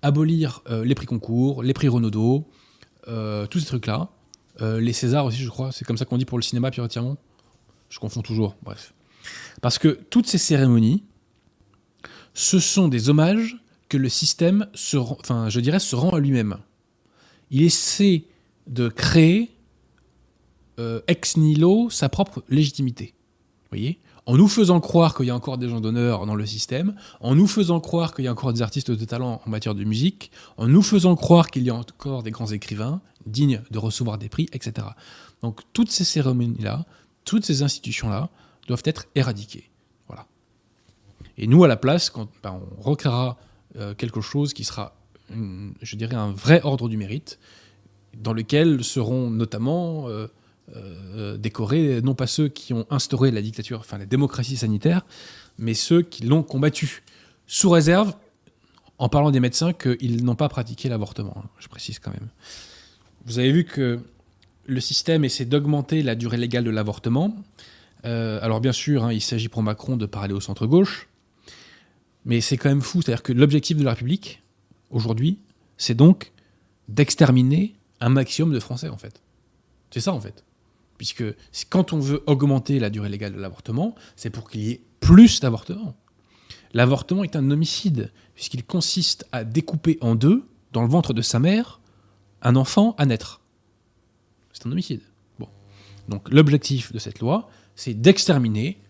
abolir 0.01 0.61
euh, 0.69 0.85
les 0.85 0.95
prix 0.95 1.05
concours, 1.05 1.63
les 1.63 1.73
prix 1.73 1.87
Renaudot, 1.87 2.47
euh, 3.07 3.47
tous 3.47 3.59
ces 3.59 3.65
trucs-là. 3.65 4.09
Euh, 4.61 4.79
les 4.79 4.93
Césars 4.93 5.25
aussi, 5.25 5.39
je 5.39 5.49
crois, 5.49 5.71
c'est 5.71 5.85
comme 5.85 5.97
ça 5.97 6.05
qu'on 6.05 6.17
dit 6.17 6.25
pour 6.25 6.37
le 6.37 6.43
cinéma, 6.43 6.69
Pierre. 6.69 6.87
Je 7.89 7.99
confonds 7.99 8.21
toujours, 8.21 8.55
bref. 8.61 8.93
Parce 9.61 9.79
que 9.79 9.87
toutes 10.09 10.27
ces 10.27 10.37
cérémonies, 10.37 11.03
ce 12.33 12.59
sont 12.59 12.87
des 12.87 13.09
hommages 13.09 13.57
que 13.89 13.97
le 13.97 14.09
système, 14.09 14.67
se, 14.75 14.97
enfin, 14.97 15.49
je 15.49 15.59
dirais, 15.59 15.79
se 15.79 15.95
rend 15.95 16.11
à 16.11 16.19
lui-même 16.19 16.57
il 17.51 17.63
essaie 17.63 18.23
de 18.67 18.87
créer 18.87 19.51
euh, 20.79 21.01
ex 21.07 21.37
nihilo 21.37 21.89
sa 21.89 22.09
propre 22.09 22.43
légitimité. 22.49 23.13
voyez? 23.69 23.99
En 24.25 24.37
nous 24.37 24.47
faisant 24.47 24.79
croire 24.79 25.15
qu'il 25.15 25.25
y 25.25 25.31
a 25.31 25.35
encore 25.35 25.57
des 25.57 25.67
gens 25.67 25.81
d'honneur 25.81 26.25
dans 26.27 26.35
le 26.35 26.45
système, 26.45 26.95
en 27.19 27.33
nous 27.33 27.47
faisant 27.47 27.79
croire 27.79 28.13
qu'il 28.13 28.25
y 28.25 28.27
a 28.27 28.31
encore 28.31 28.53
des 28.53 28.61
artistes 28.61 28.91
de 28.91 29.05
talent 29.05 29.41
en 29.43 29.49
matière 29.49 29.73
de 29.73 29.83
musique, 29.83 30.31
en 30.57 30.67
nous 30.67 30.83
faisant 30.83 31.15
croire 31.15 31.49
qu'il 31.49 31.63
y 31.63 31.69
a 31.71 31.75
encore 31.75 32.21
des 32.21 32.29
grands 32.29 32.51
écrivains 32.51 33.01
dignes 33.25 33.61
de 33.71 33.79
recevoir 33.79 34.17
des 34.17 34.29
prix, 34.29 34.47
etc. 34.53 34.87
Donc 35.41 35.61
toutes 35.73 35.91
ces 35.91 36.03
cérémonies-là, 36.03 36.85
toutes 37.25 37.43
ces 37.43 37.63
institutions-là 37.63 38.29
doivent 38.67 38.83
être 38.85 39.07
éradiquées. 39.15 39.69
Voilà. 40.07 40.27
Et 41.37 41.47
nous, 41.47 41.63
à 41.63 41.67
la 41.67 41.77
place, 41.77 42.09
quand 42.09 42.29
ben, 42.43 42.59
on 42.77 42.81
recréera 42.81 43.37
euh, 43.77 43.95
quelque 43.95 44.21
chose 44.21 44.53
qui 44.53 44.63
sera 44.63 44.98
je 45.81 45.95
dirais, 45.95 46.15
un 46.15 46.31
vrai 46.31 46.61
ordre 46.63 46.89
du 46.89 46.97
mérite, 46.97 47.39
dans 48.17 48.33
lequel 48.33 48.83
seront 48.83 49.29
notamment 49.29 50.07
euh, 50.09 50.27
euh, 50.75 51.37
décorés 51.37 52.01
non 52.01 52.15
pas 52.15 52.27
ceux 52.27 52.47
qui 52.47 52.73
ont 52.73 52.85
instauré 52.89 53.31
la 53.31 53.41
dictature, 53.41 53.79
enfin 53.79 53.97
la 53.97 54.05
démocratie 54.05 54.57
sanitaire, 54.57 55.05
mais 55.57 55.73
ceux 55.73 56.01
qui 56.01 56.25
l'ont 56.25 56.43
combattue, 56.43 57.03
sous 57.47 57.69
réserve, 57.69 58.13
en 58.97 59.09
parlant 59.09 59.31
des 59.31 59.39
médecins, 59.39 59.73
qu'ils 59.73 60.23
n'ont 60.23 60.35
pas 60.35 60.49
pratiqué 60.49 60.89
l'avortement, 60.89 61.35
hein, 61.37 61.49
je 61.59 61.67
précise 61.67 61.99
quand 61.99 62.11
même. 62.11 62.29
Vous 63.25 63.39
avez 63.39 63.51
vu 63.51 63.63
que 63.63 63.99
le 64.65 64.79
système 64.79 65.25
essaie 65.25 65.45
d'augmenter 65.45 66.03
la 66.03 66.15
durée 66.15 66.37
légale 66.37 66.63
de 66.63 66.69
l'avortement. 66.69 67.35
Euh, 68.05 68.39
alors 68.41 68.61
bien 68.61 68.71
sûr, 68.71 69.05
hein, 69.05 69.13
il 69.13 69.21
s'agit 69.21 69.49
pour 69.49 69.63
Macron 69.63 69.97
de 69.97 70.05
parler 70.05 70.33
au 70.33 70.39
centre-gauche, 70.39 71.07
mais 72.25 72.41
c'est 72.41 72.57
quand 72.57 72.69
même 72.69 72.81
fou, 72.81 73.01
c'est-à-dire 73.01 73.23
que 73.23 73.33
l'objectif 73.33 73.77
de 73.77 73.83
la 73.83 73.91
République, 73.91 74.43
aujourd'hui, 74.89 75.39
c'est 75.77 75.93
donc 75.93 76.31
d'exterminer 76.87 77.75
un 77.99 78.09
maximum 78.09 78.53
de 78.53 78.59
Français, 78.59 78.89
en 78.89 78.97
fait. 78.97 79.21
C'est 79.91 80.01
ça, 80.01 80.13
en 80.13 80.19
fait. 80.19 80.43
Puisque 80.97 81.23
quand 81.69 81.93
on 81.93 81.99
veut 81.99 82.23
augmenter 82.27 82.79
la 82.79 82.89
durée 82.89 83.09
légale 83.09 83.33
de 83.33 83.39
l'avortement, 83.39 83.95
c'est 84.15 84.29
pour 84.29 84.49
qu'il 84.49 84.61
y 84.61 84.71
ait 84.71 84.81
plus 84.99 85.39
d'avortements. 85.39 85.95
L'avortement 86.73 87.23
est 87.23 87.35
un 87.35 87.49
homicide, 87.51 88.11
puisqu'il 88.35 88.65
consiste 88.65 89.25
à 89.31 89.43
découper 89.43 89.97
en 90.01 90.15
deux, 90.15 90.47
dans 90.71 90.81
le 90.81 90.89
ventre 90.89 91.13
de 91.13 91.21
sa 91.21 91.39
mère, 91.39 91.79
un 92.41 92.55
enfant 92.55 92.95
à 92.97 93.05
naître. 93.05 93.41
C'est 94.53 94.65
un 94.67 94.71
homicide. 94.71 95.01
Donc 96.09 96.29
l'objectif 96.31 96.91
de 96.91 96.99
cette 96.99 97.19
loi, 97.19 97.49
c'est 97.75 97.93
d'exterminer 97.93 98.81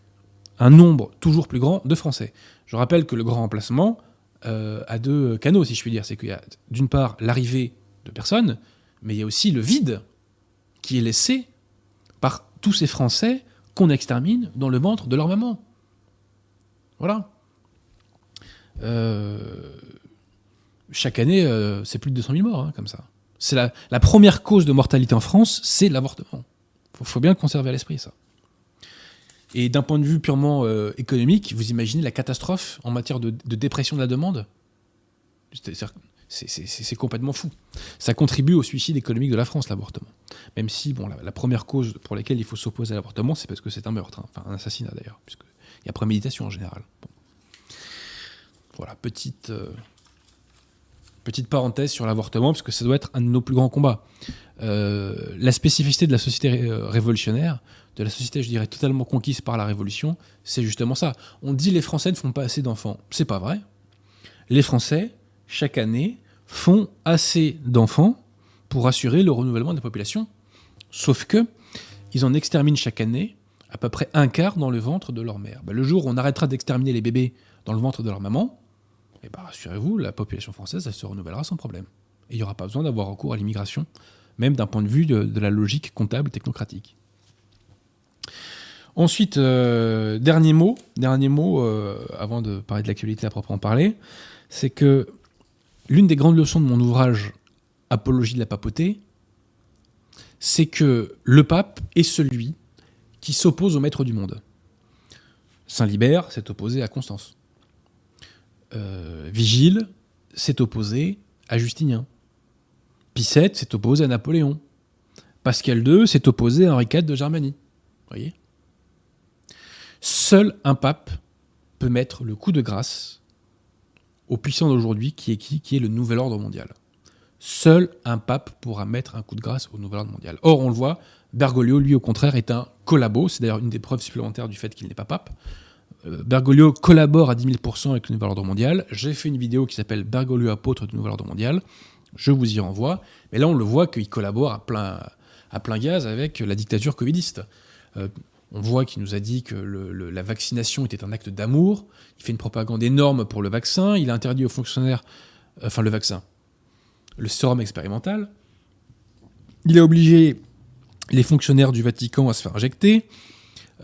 un 0.57 0.69
nombre 0.69 1.11
toujours 1.19 1.47
plus 1.47 1.59
grand 1.59 1.81
de 1.85 1.93
Français. 1.93 2.33
Je 2.65 2.75
rappelle 2.75 3.05
que 3.05 3.15
le 3.15 3.23
grand 3.23 3.41
remplacement, 3.41 3.99
euh, 4.45 4.83
à 4.87 4.99
deux 4.99 5.37
canaux, 5.37 5.63
si 5.63 5.75
je 5.75 5.81
puis 5.81 5.91
dire. 5.91 6.05
C'est 6.05 6.17
qu'il 6.17 6.29
y 6.29 6.33
a 6.33 6.41
d'une 6.71 6.87
part 6.87 7.17
l'arrivée 7.19 7.73
de 8.05 8.11
personnes, 8.11 8.57
mais 9.01 9.15
il 9.15 9.19
y 9.19 9.23
a 9.23 9.25
aussi 9.25 9.51
le 9.51 9.61
vide 9.61 10.01
qui 10.81 10.97
est 10.97 11.01
laissé 11.01 11.47
par 12.21 12.45
tous 12.61 12.73
ces 12.73 12.87
Français 12.87 13.43
qu'on 13.75 13.89
extermine 13.89 14.51
dans 14.55 14.69
le 14.69 14.77
ventre 14.77 15.07
de 15.07 15.15
leur 15.15 15.27
maman. 15.27 15.61
Voilà. 16.99 17.29
Euh, 18.81 19.77
chaque 20.91 21.19
année, 21.19 21.45
euh, 21.45 21.83
c'est 21.83 21.99
plus 21.99 22.11
de 22.11 22.15
200 22.15 22.33
000 22.33 22.47
morts, 22.47 22.61
hein, 22.61 22.73
comme 22.75 22.87
ça. 22.87 23.05
C'est 23.37 23.55
la, 23.55 23.71
la, 23.91 23.99
première 23.99 24.43
cause 24.43 24.65
de 24.65 24.71
mortalité 24.71 25.13
en 25.13 25.19
France, 25.19 25.61
c'est 25.63 25.87
l'avortement. 25.87 26.43
Il 26.99 27.05
faut, 27.05 27.19
bien 27.19 27.31
le 27.31 27.35
conserver 27.35 27.69
à 27.69 27.71
l'esprit, 27.71 27.97
ça. 27.97 28.11
Et 29.55 29.69
d'un 29.69 29.81
point 29.81 29.97
de 29.97 30.05
vue 30.05 30.19
purement 30.19 30.65
euh, 30.65 30.93
économique, 30.97 31.53
vous 31.55 31.71
imaginez 31.71 32.03
la 32.03 32.11
catastrophe 32.11 32.79
en 32.83 32.91
matière 32.91 33.19
de, 33.19 33.31
dépression 33.55 33.95
de 33.95 34.01
la 34.01 34.07
demande? 34.07 34.45
C'est 36.27 36.95
complètement 36.95 37.33
fou. 37.33 37.49
Ça 37.97 38.13
contribue 38.13 38.53
au 38.53 38.61
suicide 38.61 38.97
économique 38.97 39.31
de 39.31 39.35
la 39.35 39.45
France, 39.45 39.69
l'avortement. 39.69 40.09
Même 40.55 40.69
si, 40.69 40.93
bon, 40.93 41.07
la, 41.07 41.31
première 41.31 41.65
cause 41.65 41.95
pour 42.03 42.15
laquelle 42.15 42.37
il 42.37 42.43
faut 42.43 42.55
s'opposer 42.55 42.93
à 42.93 42.95
l'avortement, 42.95 43.33
c'est 43.33 43.47
parce 43.47 43.61
que 43.61 43.71
c'est 43.71 43.87
un 43.87 43.91
meurtre, 43.91 44.19
hein. 44.19 44.25
enfin 44.29 44.47
un 44.47 44.53
assassinat 44.53 44.91
d'ailleurs, 44.93 45.19
puisqu'il 45.25 45.87
y 45.87 45.89
a 45.89 45.93
préméditation 45.93 46.45
en 46.45 46.51
général. 46.51 46.83
Voilà, 48.77 48.95
petite, 48.95 49.49
euh, 49.49 49.71
petite 51.23 51.47
parenthèse 51.47 51.89
sur 51.89 52.05
l'avortement, 52.05 52.53
parce 52.53 52.61
que 52.61 52.71
ça 52.71 52.85
doit 52.85 52.95
être 52.95 53.09
un 53.15 53.21
de 53.21 53.25
nos 53.25 53.41
plus 53.41 53.55
grands 53.55 53.69
combats. 53.69 54.05
Euh, 54.61 55.33
la 55.35 55.51
spécificité 55.51 56.05
de 56.05 56.11
la 56.11 56.19
société 56.19 56.69
révolutionnaire, 56.69 57.59
de 57.99 58.03
la 58.05 58.09
société, 58.09 58.41
je 58.41 58.49
dirais, 58.49 58.65
totalement 58.65 59.03
conquise 59.03 59.41
par 59.41 59.57
la 59.57 59.65
révolution, 59.65 60.17
c'est 60.43 60.63
justement 60.63 60.95
ça. 60.95 61.13
On 61.43 61.53
dit 61.53 61.69
les 61.69 61.81
Français 61.81 62.09
ne 62.09 62.15
font 62.15 62.31
pas 62.31 62.43
assez 62.43 62.61
d'enfants. 62.61 62.97
C'est 63.11 63.25
pas 63.25 63.39
vrai. 63.39 63.59
Les 64.49 64.61
Français, 64.61 65.11
chaque 65.47 65.77
année, 65.77 66.17
font 66.47 66.87
assez 67.03 67.59
d'enfants 67.65 68.17
pour 68.69 68.87
assurer 68.87 69.21
le 69.21 69.31
renouvellement 69.31 69.71
de 69.71 69.77
la 69.77 69.81
population. 69.81 70.27
Sauf 70.89 71.25
que 71.25 71.45
ils 72.13 72.25
en 72.25 72.33
exterminent 72.33 72.77
chaque 72.77 73.01
année 73.01 73.35
à 73.69 73.77
peu 73.77 73.89
près 73.89 74.09
un 74.13 74.29
quart 74.29 74.57
dans 74.57 74.71
le 74.71 74.79
ventre 74.79 75.11
de 75.11 75.21
leur 75.21 75.37
mère. 75.37 75.61
Ben, 75.63 75.73
le 75.73 75.83
jour 75.83 76.05
où 76.05 76.09
on 76.09 76.17
arrêtera 76.17 76.47
d'exterminer 76.47 76.93
les 76.93 77.01
bébés 77.01 77.33
dans 77.65 77.73
le 77.73 77.79
ventre 77.79 78.01
de 78.01 78.09
leur 78.09 78.21
maman, 78.21 78.59
eh 79.23 79.29
ben, 79.29 79.41
rassurez-vous, 79.41 79.97
la 79.97 80.13
population 80.13 80.53
française 80.53 80.87
elle 80.87 80.93
se 80.93 81.05
renouvellera 81.05 81.43
sans 81.43 81.57
problème. 81.57 81.85
Et 82.29 82.35
il 82.35 82.37
n'y 82.37 82.43
aura 82.43 82.55
pas 82.55 82.65
besoin 82.65 82.83
d'avoir 82.83 83.07
recours 83.07 83.33
à 83.33 83.37
l'immigration, 83.37 83.85
même 84.37 84.55
d'un 84.55 84.67
point 84.67 84.81
de 84.81 84.87
vue 84.87 85.05
de, 85.05 85.39
la 85.39 85.49
logique 85.49 85.93
comptable 85.93 86.31
technocratique. 86.31 86.95
Ensuite, 88.99 89.37
euh, 89.37 90.19
dernier 90.19 90.51
mot, 90.51 90.77
dernier 90.97 91.29
mot 91.29 91.61
euh, 91.61 92.05
avant 92.17 92.41
de 92.41 92.59
parler 92.59 92.83
de 92.83 92.89
l'actualité 92.89 93.25
à 93.25 93.29
proprement 93.29 93.57
parler, 93.57 93.95
c'est 94.49 94.69
que 94.69 95.07
l'une 95.87 96.05
des 96.05 96.17
grandes 96.17 96.35
leçons 96.35 96.59
de 96.59 96.65
mon 96.65 96.77
ouvrage 96.81 97.31
Apologie 97.89 98.33
de 98.33 98.39
la 98.39 98.45
papauté, 98.45 98.99
c'est 100.41 100.65
que 100.65 101.15
le 101.23 101.43
pape 101.45 101.79
est 101.95 102.03
celui 102.03 102.55
qui 103.21 103.31
s'oppose 103.31 103.77
au 103.77 103.79
maître 103.79 104.03
du 104.03 104.11
monde. 104.11 104.41
Saint 105.65 105.85
Libère 105.85 106.29
s'est 106.33 106.51
opposé 106.51 106.83
à 106.83 106.89
Constance. 106.89 107.37
Euh, 108.75 109.29
Vigile 109.33 109.87
s'est 110.33 110.59
opposé 110.61 111.19
à 111.47 111.57
Justinien. 111.57 112.05
Pissette 113.13 113.55
s'est 113.55 113.73
opposé 113.73 114.03
à 114.03 114.07
Napoléon. 114.07 114.59
Pascal 115.41 115.87
II 115.87 116.05
s'est 116.05 116.27
opposé 116.27 116.67
à 116.67 116.73
Henri 116.73 116.85
IV 116.93 117.05
de 117.05 117.15
Germanie. 117.15 117.55
Voyez? 118.09 118.33
Seul 120.01 120.55
un 120.63 120.75
pape 120.75 121.11
peut 121.77 121.89
mettre 121.89 122.23
le 122.23 122.35
coup 122.35 122.51
de 122.51 122.61
grâce 122.61 123.21
au 124.27 124.37
puissant 124.37 124.69
d'aujourd'hui 124.69 125.13
qui 125.13 125.31
est 125.31 125.37
qui 125.37 125.59
Qui 125.59 125.77
est 125.77 125.79
le 125.79 125.87
nouvel 125.87 126.19
ordre 126.19 126.37
mondial. 126.37 126.73
Seul 127.39 127.89
un 128.05 128.17
pape 128.17 128.61
pourra 128.61 128.85
mettre 128.85 129.15
un 129.15 129.21
coup 129.21 129.35
de 129.35 129.41
grâce 129.41 129.69
au 129.73 129.77
nouvel 129.77 129.99
ordre 129.99 130.11
mondial. 130.11 130.37
Or, 130.41 130.59
on 130.59 130.69
le 130.69 130.75
voit, 130.75 130.99
Bergoglio, 131.33 131.79
lui, 131.79 131.95
au 131.95 131.99
contraire, 131.99 132.35
est 132.35 132.51
un 132.51 132.67
collabo. 132.85 133.27
C'est 133.27 133.41
d'ailleurs 133.41 133.59
une 133.59 133.69
des 133.69 133.79
preuves 133.79 134.01
supplémentaires 134.01 134.49
du 134.49 134.57
fait 134.57 134.73
qu'il 134.75 134.87
n'est 134.87 134.93
pas 134.93 135.05
pape. 135.05 135.29
Euh, 136.05 136.23
Bergoglio 136.23 136.73
collabore 136.73 137.29
à 137.29 137.35
10 137.35 137.45
000% 137.45 137.91
avec 137.91 138.09
le 138.09 138.13
Nouvel 138.13 138.29
Ordre 138.29 138.43
Mondial. 138.43 138.85
J'ai 138.91 139.13
fait 139.13 139.29
une 139.29 139.37
vidéo 139.37 139.65
qui 139.65 139.75
s'appelle 139.75 140.03
Bergoglio 140.03 140.49
apôtre 140.49 140.85
du 140.85 140.95
Nouvel 140.95 141.11
Ordre 141.11 141.25
Mondial. 141.25 141.61
Je 142.15 142.31
vous 142.31 142.53
y 142.53 142.59
renvoie. 142.59 143.01
Mais 143.31 143.39
là, 143.39 143.47
on 143.47 143.53
le 143.53 143.63
voit 143.63 143.87
qu'il 143.87 144.09
collabore 144.09 144.51
à 144.51 144.65
plein, 144.65 144.99
à 145.51 145.59
plein 145.59 145.77
gaz 145.77 146.07
avec 146.07 146.39
la 146.39 146.55
dictature 146.55 146.95
covidiste. 146.95 147.41
Euh, 147.97 148.07
on 148.51 148.61
voit 148.61 148.85
qu'il 148.85 149.01
nous 149.03 149.13
a 149.13 149.19
dit 149.19 149.43
que 149.43 149.55
la 149.55 150.23
vaccination 150.23 150.85
était 150.85 151.03
un 151.03 151.11
acte 151.11 151.29
d'amour. 151.29 151.85
Il 152.17 152.23
fait 152.23 152.31
une 152.31 152.37
propagande 152.37 152.81
énorme 152.81 153.25
pour 153.25 153.41
le 153.41 153.49
vaccin. 153.49 153.95
Il 153.95 154.09
a 154.09 154.13
interdit 154.13 154.45
aux 154.45 154.49
fonctionnaires, 154.49 155.03
euh, 155.61 155.67
enfin 155.67 155.81
le 155.81 155.89
vaccin, 155.89 156.23
le 157.17 157.27
sérum 157.27 157.61
expérimental. 157.61 158.29
Il 159.65 159.77
a 159.77 159.83
obligé 159.83 160.41
les 161.11 161.23
fonctionnaires 161.23 161.71
du 161.71 161.83
Vatican 161.83 162.27
à 162.29 162.33
se 162.33 162.41
faire 162.41 162.55
injecter. 162.55 163.07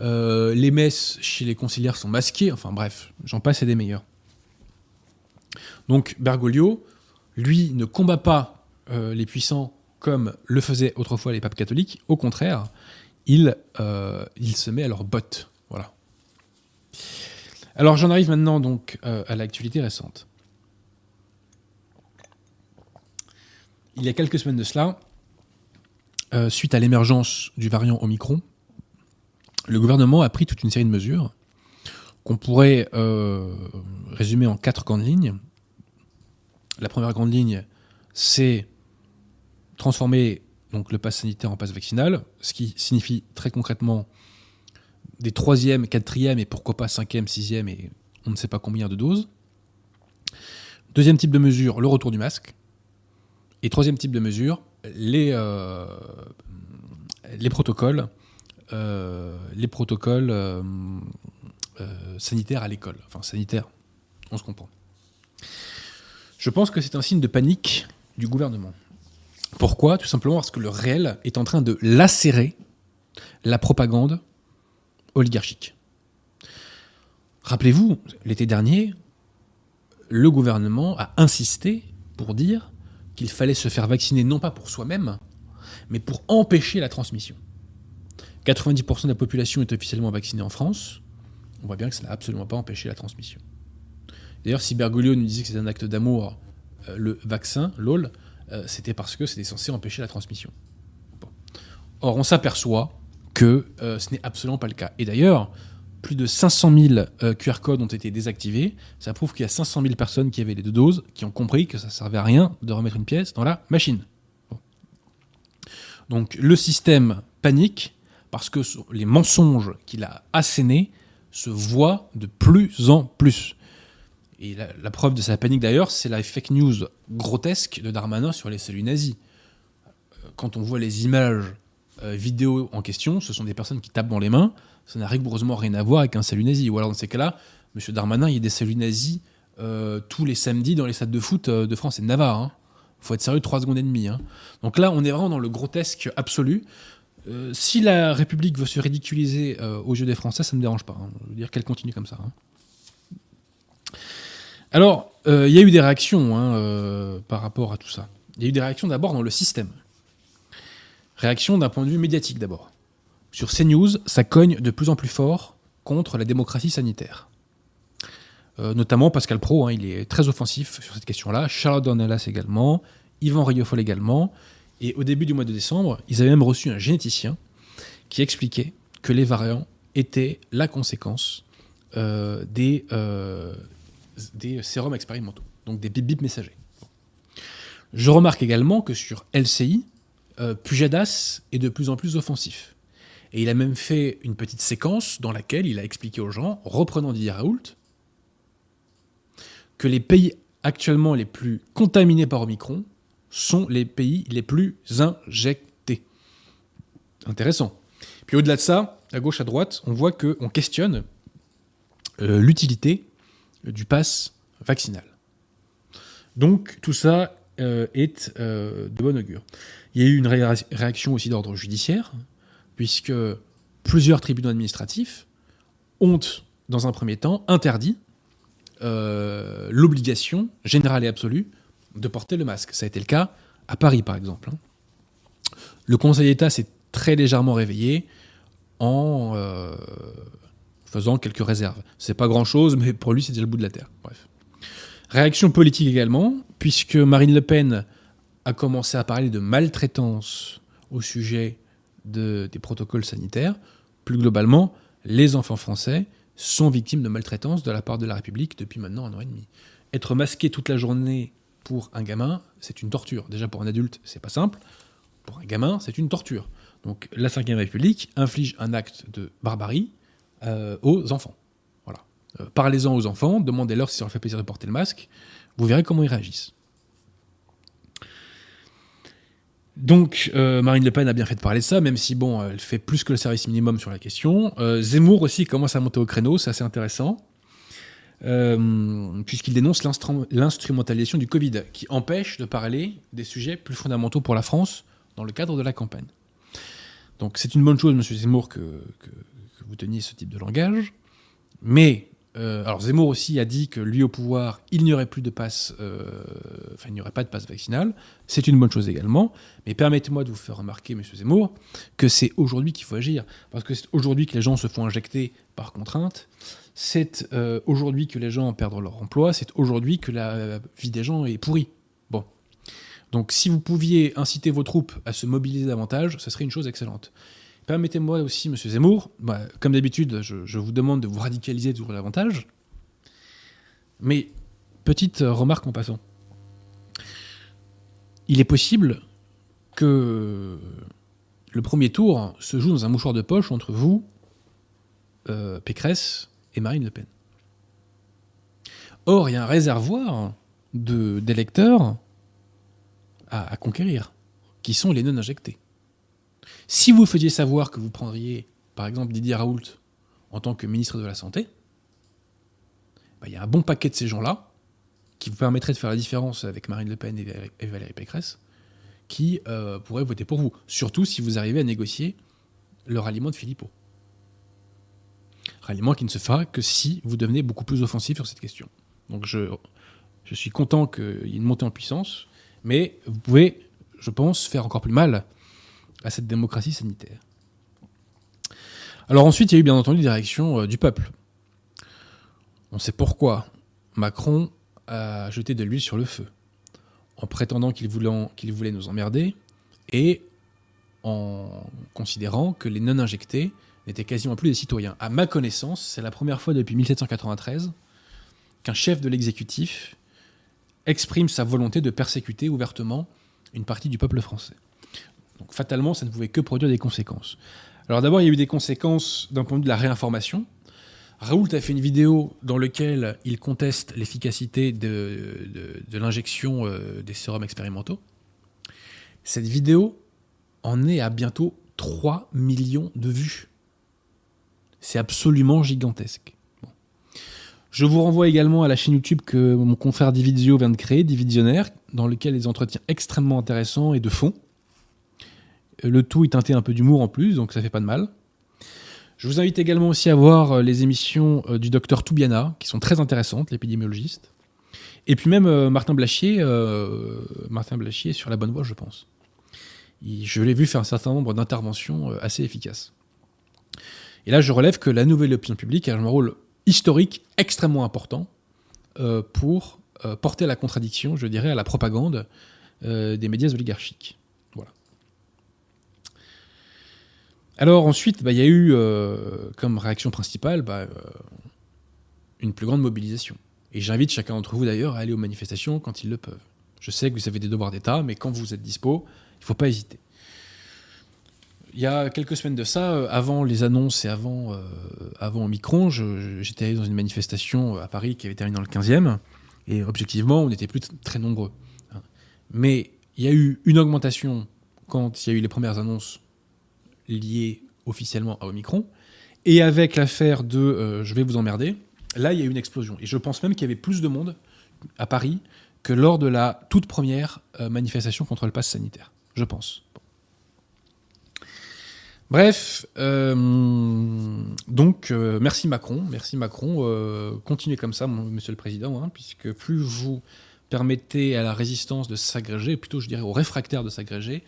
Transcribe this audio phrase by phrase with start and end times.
[0.00, 4.04] Euh, les messes chez les conciliaires sont masquées, enfin bref, j'en passe et des meilleurs.
[5.88, 6.84] Donc Bergoglio,
[7.36, 12.16] lui, ne combat pas euh, les puissants comme le faisaient autrefois les papes catholiques, au
[12.16, 12.64] contraire,
[13.26, 15.50] il, euh, il se met à leur botte.
[15.68, 15.92] Voilà.
[17.74, 20.26] Alors j'en arrive maintenant donc à l'actualité récente.
[23.96, 24.98] Il y a quelques semaines de cela,
[26.48, 28.40] suite à l'émergence du variant Omicron,
[29.68, 31.34] le gouvernement a pris toute une série de mesures
[32.24, 33.54] qu'on pourrait euh,
[34.10, 35.34] résumer en quatre grandes lignes.
[36.80, 37.64] La première grande ligne,
[38.14, 38.66] c'est
[39.76, 40.42] transformer
[40.76, 44.06] donc, le pass sanitaire en passe vaccinal, ce qui signifie très concrètement
[45.20, 47.90] des troisième, quatrième et pourquoi pas cinquième, sixième et
[48.26, 49.28] on ne sait pas combien de doses.
[50.94, 52.54] Deuxième type de mesure, le retour du masque.
[53.62, 54.62] Et troisième type de mesure,
[54.94, 55.30] les,
[57.38, 58.08] les protocoles
[58.72, 60.60] euh, les protocoles euh,
[61.80, 62.96] euh, sanitaires à l'école.
[63.06, 63.68] Enfin, sanitaires,
[64.32, 64.68] on se comprend.
[66.36, 67.86] Je pense que c'est un signe de panique
[68.18, 68.72] du gouvernement.
[69.58, 72.56] Pourquoi Tout simplement parce que le réel est en train de lacérer
[73.44, 74.20] la propagande
[75.14, 75.74] oligarchique.
[77.42, 78.92] Rappelez-vous, l'été dernier,
[80.08, 81.84] le gouvernement a insisté
[82.16, 82.72] pour dire
[83.14, 85.18] qu'il fallait se faire vacciner non pas pour soi-même,
[85.88, 87.36] mais pour empêcher la transmission.
[88.44, 91.00] 90% de la population est officiellement vaccinée en France.
[91.62, 93.40] On voit bien que ça n'a absolument pas empêché la transmission.
[94.44, 96.38] D'ailleurs, si Bergoglio nous disait que c'est un acte d'amour,
[96.88, 98.12] euh, le vaccin, l'OL,
[98.52, 100.50] euh, c'était parce que c'était censé empêcher la transmission.
[102.00, 102.92] Or, on s'aperçoit
[103.34, 104.92] que euh, ce n'est absolument pas le cas.
[104.98, 105.50] Et d'ailleurs,
[106.02, 108.76] plus de 500 000 QR codes ont été désactivés.
[109.00, 111.32] Ça prouve qu'il y a 500 000 personnes qui avaient les deux doses, qui ont
[111.32, 114.04] compris que ça ne servait à rien de remettre une pièce dans la machine.
[116.08, 117.96] Donc le système panique,
[118.30, 118.60] parce que
[118.92, 120.92] les mensonges qu'il a assénés
[121.30, 123.55] se voient de plus en plus.
[124.38, 126.74] Et la, preuve de sa panique d'ailleurs, c'est la fake news
[127.10, 129.16] grotesque de Darmanin sur les cellules nazies.
[130.36, 131.54] Quand on voit les images
[132.02, 134.52] euh, vidéo en question, ce sont des personnes qui tapent dans les mains,
[134.84, 136.68] ça n'a rigoureusement rien à voir avec un salut nazi.
[136.68, 137.38] Ou alors dans ces cas-là,
[137.74, 137.94] M.
[137.94, 139.20] Darmanin, il y a des saluts nazis
[139.58, 142.40] euh, tous les samedis dans les stades de foot euh, de France et de Navarre.
[142.40, 142.52] Il hein.
[143.00, 144.08] faut être sérieux 3 secondes et demie.
[144.08, 144.20] Hein.
[144.62, 146.64] Donc là, on est vraiment dans le grotesque absolu.
[147.28, 150.62] Euh, si la République veut se ridiculiser euh, aux yeux des Français, ça ne me
[150.62, 150.96] dérange pas.
[151.00, 151.08] Hein.
[151.24, 152.18] Je veux dire qu'elle continue comme ça.
[154.72, 158.08] Alors, euh, il y a eu des réactions hein, par rapport à tout ça.
[158.36, 159.70] Il y a eu des réactions d'abord dans le système.
[161.16, 162.70] Réaction d'un point de vue médiatique d'abord.
[163.32, 167.28] Sur CNews, ça cogne de plus en plus fort contre la démocratie sanitaire.
[168.58, 172.82] notamment Pascal Pro, hein, il est très offensif sur cette question-là, Charlotte Dornelas également,
[173.20, 174.32] Yvan Riofol également.
[174.80, 177.36] Et au début du mois de décembre, ils avaient même reçu un généticien
[178.08, 181.44] qui expliquait que les variants étaient la conséquence
[181.94, 182.84] des,
[184.34, 186.56] des sérums expérimentaux, donc des bip-bip messagers.
[187.92, 189.84] Je remarque également que sur LCI,
[190.40, 192.74] euh, Pujadas est de plus en plus offensif.
[193.32, 196.60] Et il a même fait une petite séquence dans laquelle il a expliqué aux gens,
[196.64, 197.76] reprenant Didier Raoult,
[199.78, 202.84] que les pays actuellement les plus contaminés par Omicron
[203.30, 206.02] sont les pays les plus injectés.
[207.26, 207.78] Intéressant.
[208.26, 211.04] Puis au-delà de ça, à gauche, à droite, on voit qu'on questionne
[212.20, 213.04] euh, l'utilité
[213.66, 215.04] du pass vaccinal.
[216.36, 219.42] Donc tout ça euh, est euh, de bon augure.
[219.94, 222.12] Il y a eu une réaction aussi d'ordre judiciaire,
[222.76, 223.12] puisque
[223.82, 225.26] plusieurs tribunaux administratifs
[226.00, 226.20] ont,
[226.68, 227.96] dans un premier temps, interdit
[228.82, 231.46] euh, l'obligation générale et absolue
[231.94, 232.74] de porter le masque.
[232.74, 233.32] Ça a été le cas
[233.68, 234.50] à Paris, par exemple.
[234.52, 234.58] Hein.
[235.86, 238.06] Le Conseil d'État s'est très légèrement réveillé
[238.80, 239.34] en
[240.86, 241.82] faisant quelques réserves.
[241.98, 243.90] C'est pas grand-chose, mais pour lui, c'est déjà le bout de la terre.
[244.02, 244.26] Bref.
[245.10, 247.84] Réaction politique également, puisque Marine Le Pen
[248.44, 250.60] a commencé à parler de maltraitance
[250.90, 251.58] au sujet
[252.04, 253.56] des protocoles sanitaires.
[254.04, 254.72] Plus globalement,
[255.04, 256.06] les enfants français
[256.36, 259.24] sont victimes de maltraitance de la part de la République depuis maintenant un an et
[259.24, 259.48] demi.
[259.92, 261.32] Être masqué toute la journée
[261.64, 263.28] pour un gamin, c'est une torture.
[263.28, 264.58] Déjà pour un adulte, c'est pas simple.
[265.24, 266.48] Pour un gamin, c'est une torture.
[266.84, 269.90] Donc la Ve République inflige un acte de barbarie
[270.44, 271.34] euh, aux enfants.
[272.38, 275.08] Euh, parlez-en aux enfants, demandez-leur si ça leur fait plaisir de porter le masque,
[275.56, 276.52] vous verrez comment ils réagissent.
[279.78, 282.46] Donc euh, Marine Le Pen a bien fait de parler de ça, même si bon,
[282.46, 284.52] elle fait plus que le service minimum sur la question.
[284.80, 287.16] Zemmour aussi commence à monter au créneau, c'est assez intéressant,
[288.20, 294.42] puisqu'il dénonce l'instrumentalisation du Covid, qui empêche de parler des sujets plus fondamentaux pour la
[294.42, 294.84] France
[295.16, 296.06] dans le cadre de la campagne.
[297.18, 298.60] Donc c'est une bonne chose, Monsieur Zemmour, que
[299.66, 300.92] vous teniez ce type de langage,
[301.62, 305.22] mais euh, alors Zemmour aussi a dit que lui au pouvoir, il n'y aurait plus
[305.22, 306.22] de passe, euh,
[306.74, 307.94] enfin il n'y aurait pas de passe vaccinal.
[308.26, 309.32] C'est une bonne chose également.
[309.66, 311.54] Mais permettez-moi de vous faire remarquer, Monsieur Zemmour,
[311.96, 314.84] que c'est aujourd'hui qu'il faut agir, parce que c'est aujourd'hui que les gens se font
[314.84, 316.28] injecter par contrainte.
[316.74, 319.32] C'est euh, aujourd'hui que les gens perdent leur emploi.
[319.32, 321.68] C'est aujourd'hui que la vie des gens est pourrie.
[322.10, 322.24] Bon.
[323.12, 326.66] Donc si vous pouviez inciter vos troupes à se mobiliser davantage, ce serait une chose
[326.66, 327.12] excellente.
[327.66, 332.46] Permettez-moi aussi, monsieur Zemmour, bah, comme d'habitude, je, vous demande de vous radicaliser toujours davantage.
[333.98, 334.28] Mais,
[334.84, 335.98] petite remarque en passant.
[338.28, 339.02] Il est possible
[339.74, 340.58] que
[341.52, 344.04] le premier tour se joue dans un mouchoir de poche entre vous,
[345.28, 347.06] euh, Pécresse et Marine Le Pen.
[349.06, 350.34] Or, il y a un réservoir
[350.72, 351.96] d'électeurs
[353.28, 354.12] à conquérir,
[354.62, 355.58] qui sont les non-injectés.
[356.68, 359.78] Si vous faisiez savoir que vous prendriez, par exemple, Didier Raoult
[360.30, 361.48] en tant que ministre de la Santé,
[363.20, 364.50] bah, il y a un bon paquet de ces gens-là
[365.18, 368.38] qui vous permettraient de faire la différence avec Marine Le Pen et Valérie Pécresse,
[369.08, 370.52] qui euh, pourraient voter pour vous.
[370.66, 372.16] Surtout si vous arrivez à négocier
[372.86, 373.70] le ralliement de Philippot.
[375.62, 378.68] Ralliement qui ne se fera que si vous devenez beaucoup plus offensif sur cette question.
[379.08, 379.50] Donc je,
[380.24, 382.26] je suis content qu'il y ait une montée en puissance,
[382.62, 383.68] mais vous pouvez,
[383.98, 385.24] je pense, faire encore plus mal
[386.06, 387.18] à cette démocratie sanitaire.
[389.08, 391.10] Alors ensuite, il y a eu bien entendu des réactions euh, du peuple.
[392.70, 393.46] On sait pourquoi
[393.96, 394.50] Macron
[394.86, 396.26] a jeté de l'huile sur le feu,
[397.16, 399.34] en prétendant qu'il voulait, qu'il voulait nous emmerder
[399.92, 400.22] et
[401.02, 403.52] en considérant que les non-injectés
[403.88, 404.96] n'étaient quasiment plus des citoyens.
[405.00, 407.72] À ma connaissance, c'est la première fois depuis 1793
[408.62, 409.96] qu'un chef de l'exécutif
[410.86, 413.08] exprime sa volonté de persécuter ouvertement
[413.54, 414.54] une partie du peuple français.
[415.38, 417.38] Donc fatalement, ça ne pouvait que produire des conséquences.
[417.88, 420.44] Alors d'abord, il y a eu des conséquences d'un point de vue de la réinformation.
[421.18, 427.44] Raoult a fait une vidéo dans laquelle il conteste l'efficacité de, l'injection euh, des sérums
[427.44, 428.00] expérimentaux.
[429.24, 429.98] Cette vidéo
[430.62, 433.48] en est à bientôt 3 millions de vues.
[434.80, 436.36] C'est absolument gigantesque.
[437.70, 441.04] Je vous renvoie également à la chaîne YouTube que mon confrère Dividio vient de créer,
[441.04, 444.32] Divisionnaire, dans lequel les entretiens extrêmement intéressants et de fond
[445.82, 448.08] le tout est teinté un peu d'humour en plus, donc ça fait pas de mal.
[449.18, 452.68] Je vous invite également aussi à voir euh, les émissions euh, du docteur Toubiana, qui
[452.68, 454.32] sont très intéressantes, l'épidémiologiste.
[455.06, 456.44] Et puis même euh, Martin Blachier,
[457.48, 459.06] Martin Blachier sur la bonne voie, je pense.
[460.02, 462.92] je l'ai vu faire un certain nombre d'interventions assez efficaces.
[464.26, 466.34] Et là, je relève que la nouvelle opinion publique a un rôle
[466.66, 468.26] historique extrêmement important
[469.32, 469.78] pour
[470.20, 472.26] porter la contradiction, je dirais, à la propagande
[472.82, 474.18] des médias oligarchiques.
[474.56, 474.72] Voilà.
[477.58, 478.74] Alors ensuite, bah, il y a eu
[479.56, 480.86] comme réaction principale bah,
[482.40, 483.36] une plus grande mobilisation.
[483.72, 486.40] Et j'invite chacun d'entre vous d'ailleurs à aller aux manifestations quand ils le peuvent.
[486.80, 489.04] Je sais que vous avez des devoirs d'État, mais quand vous êtes dispo,
[489.38, 489.98] il ne faut pas hésiter.
[491.74, 494.62] Il y a quelques semaines de ça, euh, avant les annonces et avant, euh,
[495.18, 499.18] avant Omicron, j'étais allé dans une manifestation à Paris qui avait terminé dans le 15e,
[499.68, 501.50] et objectivement, on n'était plus très nombreux.
[501.92, 502.00] Hein.
[502.50, 504.46] Mais il y a eu une augmentation
[504.86, 506.20] quand il y a eu les premières annonces
[507.08, 508.84] liées officiellement à Omicron,
[509.46, 511.76] et avec l'affaire de euh, je vais vous emmerder,
[512.16, 512.96] là, il y a eu une explosion.
[513.00, 514.34] Et je pense même qu'il y avait plus de monde
[514.98, 515.38] à Paris
[515.84, 519.12] que lors de la toute première euh, manifestation contre le pass sanitaire.
[519.34, 519.84] Je pense.
[522.28, 527.38] Bref, euh, donc merci Macron, merci Macron.
[527.44, 530.22] continuez comme ça, Monsieur le Président, hein, puisque plus vous
[530.68, 534.42] permettez à la résistance de s'agréger, plutôt je dirais aux réfractaires de s'agréger,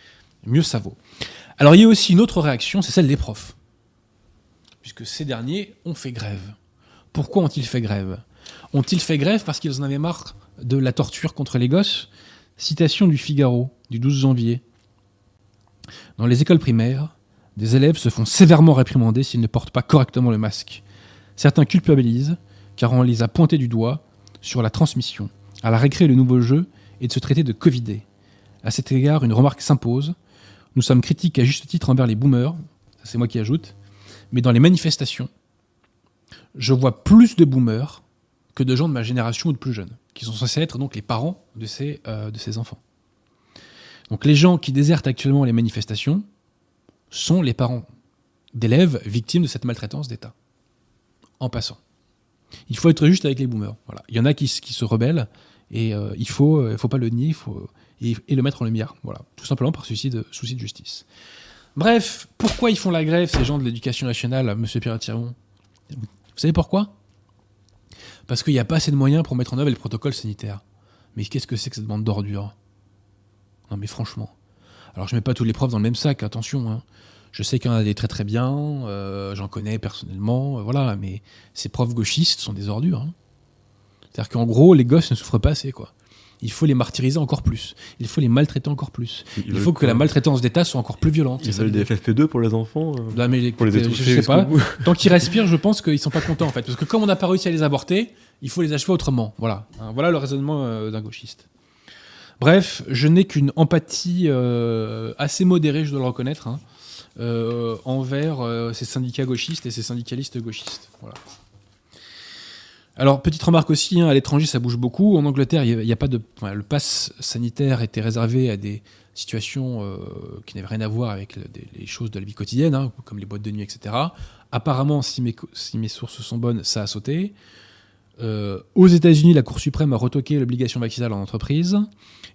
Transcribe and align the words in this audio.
mieux 0.47 0.62
ça 0.62 0.78
vaut. 0.78 0.97
Alors 1.59 1.74
il 1.74 1.80
y 1.80 1.84
a 1.84 1.89
aussi 1.89 2.12
une 2.12 2.20
autre 2.20 2.41
réaction, 2.41 2.82
c'est 2.82 2.93
celle 2.93 3.09
des 3.09 3.16
profs, 3.16 3.57
puisque 4.80 5.07
ces 5.07 5.24
derniers 5.24 5.74
ont 5.84 5.95
fait 5.95 6.12
grève. 6.12 6.55
Pourquoi 7.12 7.43
ont-ils 7.43 7.66
fait 7.66 7.80
grève? 7.80 8.20
Ont-ils 8.72 9.01
fait 9.01 9.18
grève 9.18 9.45
parce 9.45 9.61
qu'ils 9.61 9.80
en 9.80 9.82
avaient 9.82 9.99
marre 9.99 10.36
de 10.62 10.76
la 10.76 10.93
torture 10.93 11.34
contre 11.34 11.59
les 11.59 11.68
gosses? 11.68 12.11
Citation 12.57 13.07
du 13.07 13.18
Figaro 13.18 13.70
du 13.91 13.99
12 13.99 14.14
janvier. 14.14 14.62
Dans 16.18 16.26
les 16.26 16.43
écoles 16.43 16.59
primaires, 16.59 17.14
des 17.57 17.76
élèves 17.76 17.97
se 17.97 18.09
font 18.09 18.24
sévèrement 18.24 18.74
réprimander 18.74 19.22
s'ils 19.22 19.41
ne 19.41 19.47
portent 19.47 19.70
pas 19.70 19.82
correctement 19.82 20.30
le 20.30 20.39
masque. 20.39 20.82
Certains 21.36 21.64
culpabilisent, 21.64 22.36
car 22.76 22.93
on 22.93 23.03
les 23.03 23.22
a 23.22 23.28
pointés 23.28 23.59
du 23.59 23.68
doigt 23.68 24.05
sur 24.41 24.62
la 24.62 24.70
transmission. 24.70 25.30
À 25.62 25.70
la 25.70 25.78
récré, 25.78 26.07
le 26.07 26.14
nouveau 26.14 26.41
jeu 26.41 26.66
est 27.01 27.09
de 27.09 27.12
se 27.12 27.18
traiter 27.18 27.43
de 27.43 27.53
Covidé. 27.53 28.03
À 28.62 28.70
cet 28.70 28.93
égard, 28.93 29.24
une 29.24 29.32
remarque 29.32 29.61
s'impose. 29.61 30.14
Nous 30.79 30.83
sommes 30.83 31.01
critiques 31.01 31.41
à 31.41 31.45
juste 31.45 31.66
titre 31.66 31.91
envers 31.91 32.07
les 32.07 32.14
boomers, 32.14 32.55
c'est 33.03 33.18
moi 33.18 33.26
qui 33.26 33.41
ajoute, 33.41 33.74
mais 34.31 34.43
dans 34.43 34.53
les 34.53 34.61
manifestations, 34.61 35.29
je 36.55 36.72
vois 36.72 37.03
plus 37.03 37.35
de 37.35 37.45
boomers 37.45 38.05
que 38.55 38.62
de 38.62 38.76
gens 38.76 38.89
de 38.89 38.93
ma 38.93 39.03
génération 39.03 39.51
ou 39.51 39.53
de 39.53 39.59
plus 39.59 39.72
jeunes, 39.72 39.97
qui 40.14 40.24
sont 40.24 40.33
censés 40.33 40.61
être 40.61 40.79
donc 40.79 40.95
les 40.95 41.03
parents 41.03 41.45
de 41.57 41.66
ces, 41.66 42.01
euh, 42.07 42.31
de 42.31 42.39
ces 42.39 42.59
enfants. 42.59 42.81
Donc 44.09 44.24
les 44.24 44.37
gens 44.37 44.57
qui 44.57 44.70
désertent 44.70 45.09
actuellement 45.09 45.43
les 45.43 45.53
manifestations 45.53 46.22
sont 47.11 47.43
les 47.43 47.55
parents 47.55 47.85
d'élèves 48.55 49.03
victimes 49.05 49.43
de 49.43 49.49
cette 49.49 49.64
maltraitance 49.64 50.07
d'État. 50.07 50.33
En 51.41 51.51
passant. 51.51 51.79
Il 52.68 52.79
faut 52.79 52.89
être 52.89 53.05
juste 53.09 53.24
avec 53.24 53.41
les 53.41 53.49
boomers. 53.49 53.74
Voilà. 53.87 54.05
Il 54.09 54.14
y 54.14 54.20
en 54.20 54.24
a 54.24 54.33
qui, 54.33 54.47
se 54.47 54.85
rebellent 54.85 55.26
et 55.72 55.93
euh, 55.93 56.14
il 56.16 56.29
faut, 56.29 56.59
euh, 56.59 56.76
faut 56.76 56.87
pas 56.87 56.99
le 56.99 57.09
nier 57.09 57.35
et, 58.01 58.34
le 58.34 58.42
mettre 58.42 58.62
en 58.62 58.64
lumière. 58.64 58.94
Voilà. 59.03 59.22
Tout 59.36 59.46
simplement 59.46 59.72
par 59.72 59.84
souci 59.84 60.11
de, 60.11 60.24
souci 60.30 60.55
de 60.55 60.61
justice. 60.61 61.07
Bref, 61.76 62.28
pourquoi 62.38 62.70
ils 62.70 62.78
font 62.78 62.90
la 62.90 63.05
grève, 63.05 63.28
ces 63.28 63.44
gens 63.44 63.59
de 63.59 63.64
l'éducation 63.64 64.07
nationale, 64.07 64.55
monsieur 64.57 64.80
Pierre-Thiron 64.80 65.34
vous 66.38 66.42
savez 66.42 66.53
pourquoi? 66.53 66.94
Parce 68.28 68.44
qu'il 68.44 68.53
n'y 68.53 68.61
a 68.61 68.64
pas 68.64 68.76
assez 68.76 68.92
de 68.92 68.96
moyens 68.96 69.24
pour 69.24 69.34
mettre 69.34 69.55
en 69.55 69.59
œuvre 69.59 69.70
les 69.70 69.76
protocoles 69.76 70.14
sanitaires. 70.14 70.61
Mais 71.16 71.24
qu'est-ce 71.24 71.49
que 71.49 71.57
c'est 71.57 71.68
que 71.68 71.74
cette 71.74 71.86
bande 71.86 72.05
d'ordures? 72.05 72.55
Non 73.70 73.76
mais 73.76 73.88
franchement. 73.88 74.30
Alors 74.94 75.09
je 75.09 75.16
mets 75.16 75.20
pas 75.20 75.34
tous 75.34 75.42
les 75.42 75.53
profs 75.53 75.72
dans 75.72 75.78
le 75.78 75.82
même 75.82 75.96
sac, 75.96 76.22
attention. 76.22 76.70
Hein. 76.70 76.84
Je 77.32 77.42
sais 77.42 77.59
qu'il 77.59 77.70
y 77.70 77.74
en 77.74 77.76
a 77.76 77.82
des 77.82 77.96
très 77.96 78.07
très 78.07 78.22
bien, 78.22 78.53
euh, 78.53 79.34
j'en 79.34 79.49
connais 79.49 79.80
personnellement, 79.80 80.59
euh, 80.59 80.62
voilà, 80.62 80.94
mais 80.94 81.22
ces 81.55 81.68
profs 81.68 81.92
gauchistes 81.92 82.38
sont 82.38 82.53
des 82.53 82.68
ordures. 82.68 83.03
Hein. 83.03 83.14
C'est-à-dire 84.03 84.28
qu'en 84.28 84.46
gros, 84.46 84.74
les 84.74 84.84
gosses 84.84 85.11
ne 85.11 85.16
souffrent 85.16 85.38
pas 85.38 85.51
assez, 85.51 85.72
quoi 85.72 85.92
il 86.41 86.53
faut 86.53 86.66
les 86.66 86.74
martyriser 86.74 87.18
encore 87.18 87.43
plus. 87.43 87.74
Il 88.01 88.07
faut 88.07 88.20
les 88.20 88.28
maltraiter 88.28 88.68
encore 88.68 88.91
plus. 88.91 89.24
il 89.36 89.59
faut 89.59 89.72
que 89.72 89.86
la 89.86 89.95
maltraitance 89.95 90.41
d'État 90.41 90.64
soit 90.64 90.80
encore 90.80 90.99
plus 90.99 91.11
violente. 91.11 91.43
Ils 91.45 91.53
veulent 91.53 91.72
des 91.72 91.84
FFP2 91.84 92.26
pour 92.26 92.41
les 92.41 92.55
enfants 92.55 92.93
euh, 92.97 93.28
mais 93.28 93.53
Pour 93.53 93.66
les 93.66 93.93
Je 93.93 94.03
sais 94.03 94.22
pas. 94.22 94.47
Tant 94.84 94.95
qu'ils 94.95 95.12
respirent, 95.12 95.47
je 95.47 95.57
pense 95.57 95.82
qu'ils 95.82 95.99
sont 95.99 96.11
pas 96.11 96.20
contents 96.20 96.47
en 96.47 96.53
fait. 96.53 96.62
Parce 96.62 96.76
que 96.76 96.84
comme 96.84 97.03
on 97.03 97.07
n'a 97.07 97.16
pas 97.16 97.26
réussi 97.26 97.49
à 97.49 97.51
les 97.51 97.62
avorter, 97.62 98.11
il 98.43 98.51
faut 98.51 98.62
les 98.62 98.72
achever 98.72 98.93
autrement. 98.93 99.34
Voilà. 99.39 99.66
Hein, 99.80 99.93
voilà 99.95 100.11
le 100.11 100.16
raisonnement 100.16 100.64
euh, 100.64 100.91
d'un 100.91 101.01
gauchiste. 101.01 101.49
Bref, 102.41 102.82
je 102.86 103.09
n'ai 103.09 103.24
qu'une 103.24 103.53
empathie 103.57 104.26
euh, 104.28 105.12
assez 105.18 105.45
modérée, 105.45 105.84
je 105.84 105.91
dois 105.91 105.99
le 105.99 106.07
reconnaître, 106.07 106.47
hein, 106.47 106.61
envers 107.84 108.39
ces 108.72 108.84
syndicats 108.84 109.24
gauchistes 109.24 109.66
et 109.66 109.72
ces 109.72 109.82
syndicalistes 109.82 110.41
gauchistes. 110.41 110.89
Voilà. 111.01 111.16
Alors, 113.01 113.22
petite 113.22 113.42
remarque 113.44 113.70
aussi, 113.70 114.01
hein, 114.01 114.09
à 114.09 114.14
l'étranger, 114.14 114.46
ça 114.46 114.59
bouge 114.59 114.76
beaucoup. 114.76 115.16
En 115.16 115.24
Angleterre, 115.24 115.62
il 115.62 115.78
n'y 115.78 115.92
a, 115.92 115.96
pas 115.96 116.09
de. 116.09 116.20
le 116.42 116.62
pass 116.64 117.12
sanitaire 117.20 117.80
était 117.80 118.01
réservé 118.01 118.51
à 118.51 118.57
des 118.57 118.82
situations 119.14 119.84
euh, 119.84 119.99
qui 120.46 120.57
n'avaient 120.57 120.66
rien 120.66 120.80
à 120.80 120.88
voir 120.88 121.11
avec 121.11 121.38
les 121.76 121.86
choses 121.86 122.11
de 122.11 122.18
la 122.18 122.24
vie 122.24 122.34
quotidienne, 122.34 122.74
hein, 122.74 122.92
comme 123.05 123.20
les 123.20 123.24
boîtes 123.24 123.42
de 123.42 123.53
nuit, 123.53 123.62
etc. 123.62 123.94
Apparemment, 124.51 125.01
si 125.03 125.22
mes, 125.22 125.88
sources 125.88 126.20
sont 126.22 126.38
bonnes, 126.38 126.64
ça 126.64 126.82
a 126.82 126.86
sauté. 126.88 127.34
Euh, 128.20 128.61
aux 128.74 128.88
États-Unis, 128.88 129.32
la 129.32 129.42
Cour 129.42 129.61
suprême 129.61 129.92
a 129.92 129.96
retoqué 129.96 130.40
l'obligation 130.40 130.80
vaccinale 130.80 131.12
en 131.12 131.22
entreprise. 131.22 131.78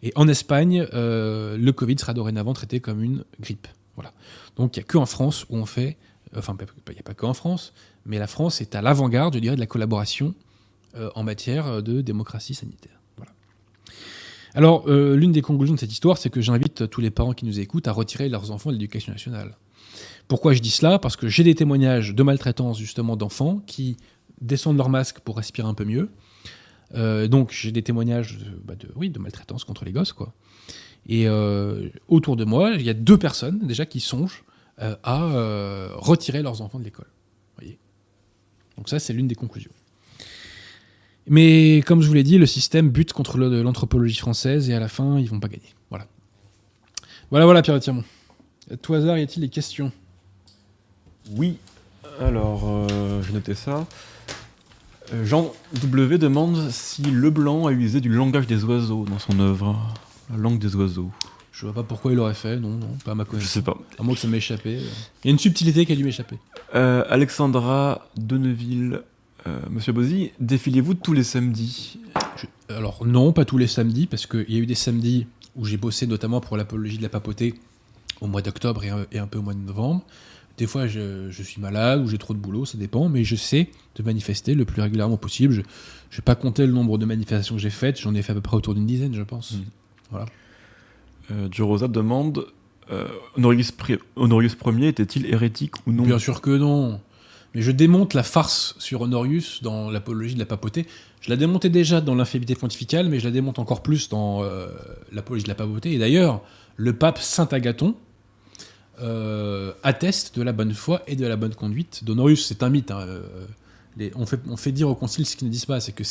Et 0.01 0.13
en 0.15 0.29
Espagne, 0.29 0.87
euh, 0.93 1.57
le 1.57 1.73
Covid 1.73 1.97
sera 1.99 2.13
dorénavant 2.13 2.53
traité 2.53 2.79
comme 2.79 3.03
une 3.03 3.25
grippe. 3.41 3.67
Voilà. 3.95 4.13
Donc, 4.55 4.77
il 4.77 4.79
n'y 4.79 4.83
a 4.83 4.87
qu'en 4.87 5.05
France 5.05 5.45
où 5.49 5.57
on 5.57 5.65
fait. 5.65 5.97
Enfin, 6.37 6.55
il 6.87 6.93
n'y 6.93 6.99
a 6.99 7.03
pas 7.03 7.13
qu'en 7.13 7.33
France, 7.33 7.73
mais 8.05 8.17
la 8.17 8.27
France 8.27 8.61
est 8.61 8.75
à 8.75 8.81
l'avant-garde, 8.81 9.33
je 9.33 9.39
dirais, 9.39 9.55
de 9.55 9.59
la 9.59 9.67
collaboration 9.67 10.33
en 11.15 11.23
matière 11.23 11.81
de 11.81 12.01
démocratie 12.01 12.53
sanitaire. 12.53 12.99
Alors, 14.55 14.87
euh, 14.87 15.15
l'une 15.15 15.31
des 15.31 15.41
conclusions 15.41 15.73
de 15.73 15.79
cette 15.79 15.91
histoire, 15.91 16.17
c'est 16.17 16.29
que 16.29 16.41
j'invite 16.41 16.89
tous 16.89 17.01
les 17.01 17.09
parents 17.09 17.33
qui 17.33 17.45
nous 17.45 17.59
écoutent 17.59 17.87
à 17.87 17.91
retirer 17.91 18.29
leurs 18.29 18.51
enfants 18.51 18.69
de 18.69 18.75
l'éducation 18.75 19.11
nationale. 19.11 19.57
Pourquoi 20.27 20.53
je 20.53 20.59
dis 20.59 20.69
cela? 20.69 20.99
Parce 20.99 21.15
que 21.15 21.27
j'ai 21.27 21.43
des 21.43 21.55
témoignages 21.55 22.13
de 22.13 22.23
maltraitance 22.23 22.77
justement 22.77 23.15
d'enfants 23.15 23.63
qui 23.65 23.97
descendent 24.41 24.77
leur 24.77 24.89
masque 24.89 25.19
pour 25.21 25.37
respirer 25.37 25.67
un 25.67 25.73
peu 25.73 25.85
mieux. 25.85 26.09
Euh, 26.93 27.27
donc 27.27 27.51
j'ai 27.51 27.71
des 27.71 27.81
témoignages 27.81 28.37
de, 28.37 28.45
bah, 28.63 28.75
de, 28.75 28.89
oui, 28.95 29.09
de 29.09 29.17
maltraitance 29.17 29.63
contre 29.63 29.85
les 29.85 29.91
gosses. 29.91 30.13
quoi. 30.13 30.33
Et 31.07 31.27
autour 32.07 32.37
de 32.37 32.45
moi, 32.45 32.71
il 32.75 32.83
y 32.83 32.89
a 32.89 32.93
deux 32.93 33.17
personnes 33.17 33.59
déjà 33.67 33.85
qui 33.85 33.99
songent 33.99 34.45
à 34.77 35.91
retirer 35.95 36.41
leurs 36.41 36.61
enfants 36.61 36.79
de 36.79 36.85
l'école. 36.85 37.09
Donc 38.77 38.87
ça, 38.87 38.99
c'est 38.99 39.11
l'une 39.11 39.27
des 39.27 39.35
conclusions. 39.35 39.71
Mais 41.27 41.81
comme 41.85 42.01
je 42.01 42.07
vous 42.07 42.13
l'ai 42.13 42.23
dit, 42.23 42.37
le 42.37 42.45
système 42.45 42.89
bute 42.89 43.13
contre 43.13 43.37
l'anthropologie 43.37 44.17
française 44.17 44.69
et 44.69 44.73
à 44.73 44.79
la 44.79 44.87
fin, 44.87 45.19
ils 45.19 45.29
vont 45.29 45.39
pas 45.39 45.47
gagner. 45.47 45.73
Voilà. 45.89 46.07
Voilà, 47.29 47.45
voilà, 47.45 47.61
Pierre 47.61 47.79
Tirmont. 47.79 48.03
À 48.71 48.77
tout 48.77 48.93
hasard, 48.93 49.17
y 49.17 49.21
a-t-il 49.21 49.41
des 49.41 49.49
questions? 49.49 49.91
Oui. 51.31 51.57
Alors, 52.19 52.63
euh, 52.65 53.21
j'ai 53.23 53.33
noté 53.33 53.55
ça. 53.55 53.87
Euh, 55.13 55.25
Jean 55.25 55.51
W 55.81 56.17
demande 56.17 56.69
si 56.69 57.01
Leblanc 57.03 57.67
a 57.67 57.71
usé 57.71 58.01
du 58.01 58.09
langage 58.09 58.47
des 58.47 58.63
oiseaux 58.63 59.05
dans 59.05 59.19
son 59.19 59.39
œuvre. 59.39 59.75
La 60.29 60.37
langue 60.37 60.59
des 60.59 60.75
oiseaux. 60.75 61.11
Je 61.51 61.65
vois 61.65 61.73
pas 61.73 61.83
pourquoi 61.83 62.11
il 62.11 62.15
l'aurait 62.15 62.33
fait, 62.33 62.57
non, 62.57 62.69
non, 62.69 62.97
pas 63.05 63.11
à 63.11 63.15
ma 63.15 63.25
connaissance. 63.25 63.49
Je 63.49 63.53
sais 63.53 63.61
pas. 63.61 63.77
À 63.99 64.03
moins 64.03 64.15
que 64.15 64.19
ça 64.19 64.27
m'échappait. 64.27 64.79
Il 65.23 65.25
y 65.25 65.27
a 65.27 65.31
une 65.31 65.39
subtilité 65.39 65.85
qui 65.85 65.91
a 65.91 65.95
dû 65.95 66.03
m'échapper. 66.03 66.37
Euh, 66.73 67.03
Alexandra 67.09 68.07
Deneville 68.17 69.01
euh, 69.47 69.59
Monsieur 69.69 69.93
Bozzi, 69.93 70.31
défilez-vous 70.39 70.93
tous 70.93 71.13
les 71.13 71.23
samedis 71.23 71.99
Alors 72.69 73.05
non, 73.05 73.33
pas 73.33 73.45
tous 73.45 73.57
les 73.57 73.67
samedis, 73.67 74.07
parce 74.07 74.25
qu'il 74.25 74.49
y 74.49 74.55
a 74.55 74.59
eu 74.59 74.65
des 74.65 74.75
samedis 74.75 75.27
où 75.55 75.65
j'ai 75.65 75.77
bossé 75.77 76.07
notamment 76.07 76.41
pour 76.41 76.57
l'apologie 76.57 76.97
de 76.97 77.03
la 77.03 77.09
papauté 77.09 77.53
au 78.21 78.27
mois 78.27 78.41
d'octobre 78.41 78.83
et, 78.83 79.19
un 79.19 79.27
peu 79.27 79.39
au 79.39 79.41
mois 79.41 79.53
de 79.53 79.59
novembre. 79.59 80.03
Des 80.57 80.67
fois, 80.67 80.87
je, 80.87 81.29
suis 81.31 81.59
malade 81.59 82.01
ou 82.01 82.07
j'ai 82.07 82.17
trop 82.17 82.33
de 82.33 82.39
boulot, 82.39 82.65
ça 82.65 82.77
dépend, 82.77 83.09
mais 83.09 83.23
je 83.23 83.35
sais 83.35 83.69
de 83.95 84.03
manifester 84.03 84.53
le 84.53 84.65
plus 84.65 84.81
régulièrement 84.81 85.17
possible. 85.17 85.53
Je 85.53 85.59
ne 85.59 85.63
vais 86.15 86.21
pas 86.23 86.35
compter 86.35 86.65
le 86.65 86.71
nombre 86.71 86.97
de 86.97 87.05
manifestations 87.05 87.55
que 87.55 87.61
j'ai 87.61 87.69
faites, 87.71 87.99
j'en 87.99 88.13
ai 88.13 88.21
fait 88.21 88.31
à 88.31 88.35
peu 88.35 88.41
près 88.41 88.55
autour 88.55 88.75
d'une 88.75 88.85
dizaine, 88.85 89.13
je 89.13 89.23
pense. 89.23 89.53
Mm. 89.53 89.63
Voilà. 90.11 90.25
Euh, 91.31 91.49
Rosa 91.59 91.87
demande 91.87 92.45
euh, 92.91 93.07
Honorius, 93.37 93.73
Honorius 94.15 94.57
Ier 94.65 94.87
était-il 94.87 95.25
hérétique 95.25 95.75
ou 95.87 95.91
non? 95.91 96.03
Bien 96.03 96.19
sûr 96.19 96.41
que 96.41 96.51
non. 96.51 96.99
Mais 97.53 97.61
je 97.61 97.71
démonte 97.71 98.13
la 98.13 98.23
farce 98.23 98.75
sur 98.79 99.01
Honorius 99.01 99.61
dans 99.61 99.91
l'apologie 99.91 100.33
de 100.33 100.39
la 100.39 100.45
papauté. 100.45 100.87
Je 101.21 101.29
la 101.29 101.35
démontais 101.35 101.69
déjà 101.69 102.01
dans 102.01 102.15
l'infaillibilité 102.15 102.59
pontificale, 102.59 103.09
mais 103.09 103.19
je 103.19 103.25
la 103.25 103.31
démonte 103.31 103.59
encore 103.59 103.83
plus 103.83 104.09
dans 104.09 104.43
euh, 104.43 104.67
l'apologie 105.11 105.43
de 105.43 105.49
la 105.49 105.55
papauté. 105.55 105.93
Et 105.93 105.99
d'ailleurs, 105.99 106.41
le 106.77 106.93
pape 106.93 107.19
Saint 107.19 107.47
Agathon 107.51 107.95
euh, 109.01 109.73
atteste 109.83 110.35
de 110.35 110.41
la 110.41 110.51
bonne 110.51 110.73
foi 110.73 111.03
et 111.05 111.15
de 111.15 111.25
la 111.27 111.35
bonne 111.35 111.53
conduite 111.53 112.03
d'Honorius. 112.03 112.47
C'est 112.47 112.63
un 112.63 112.69
mythe. 112.69 112.89
hein, 112.91 113.01
euh, 113.01 114.09
on, 114.15 114.25
fait, 114.57 114.71
dire 114.71 114.89
au 114.89 114.95
concile 114.95 115.25
ce 115.25 115.35
qu'ils 115.35 115.47
ne 115.47 115.51
disent 115.53 115.65
pas. 115.65 115.79
C'est 115.79 115.91
que 115.91 116.03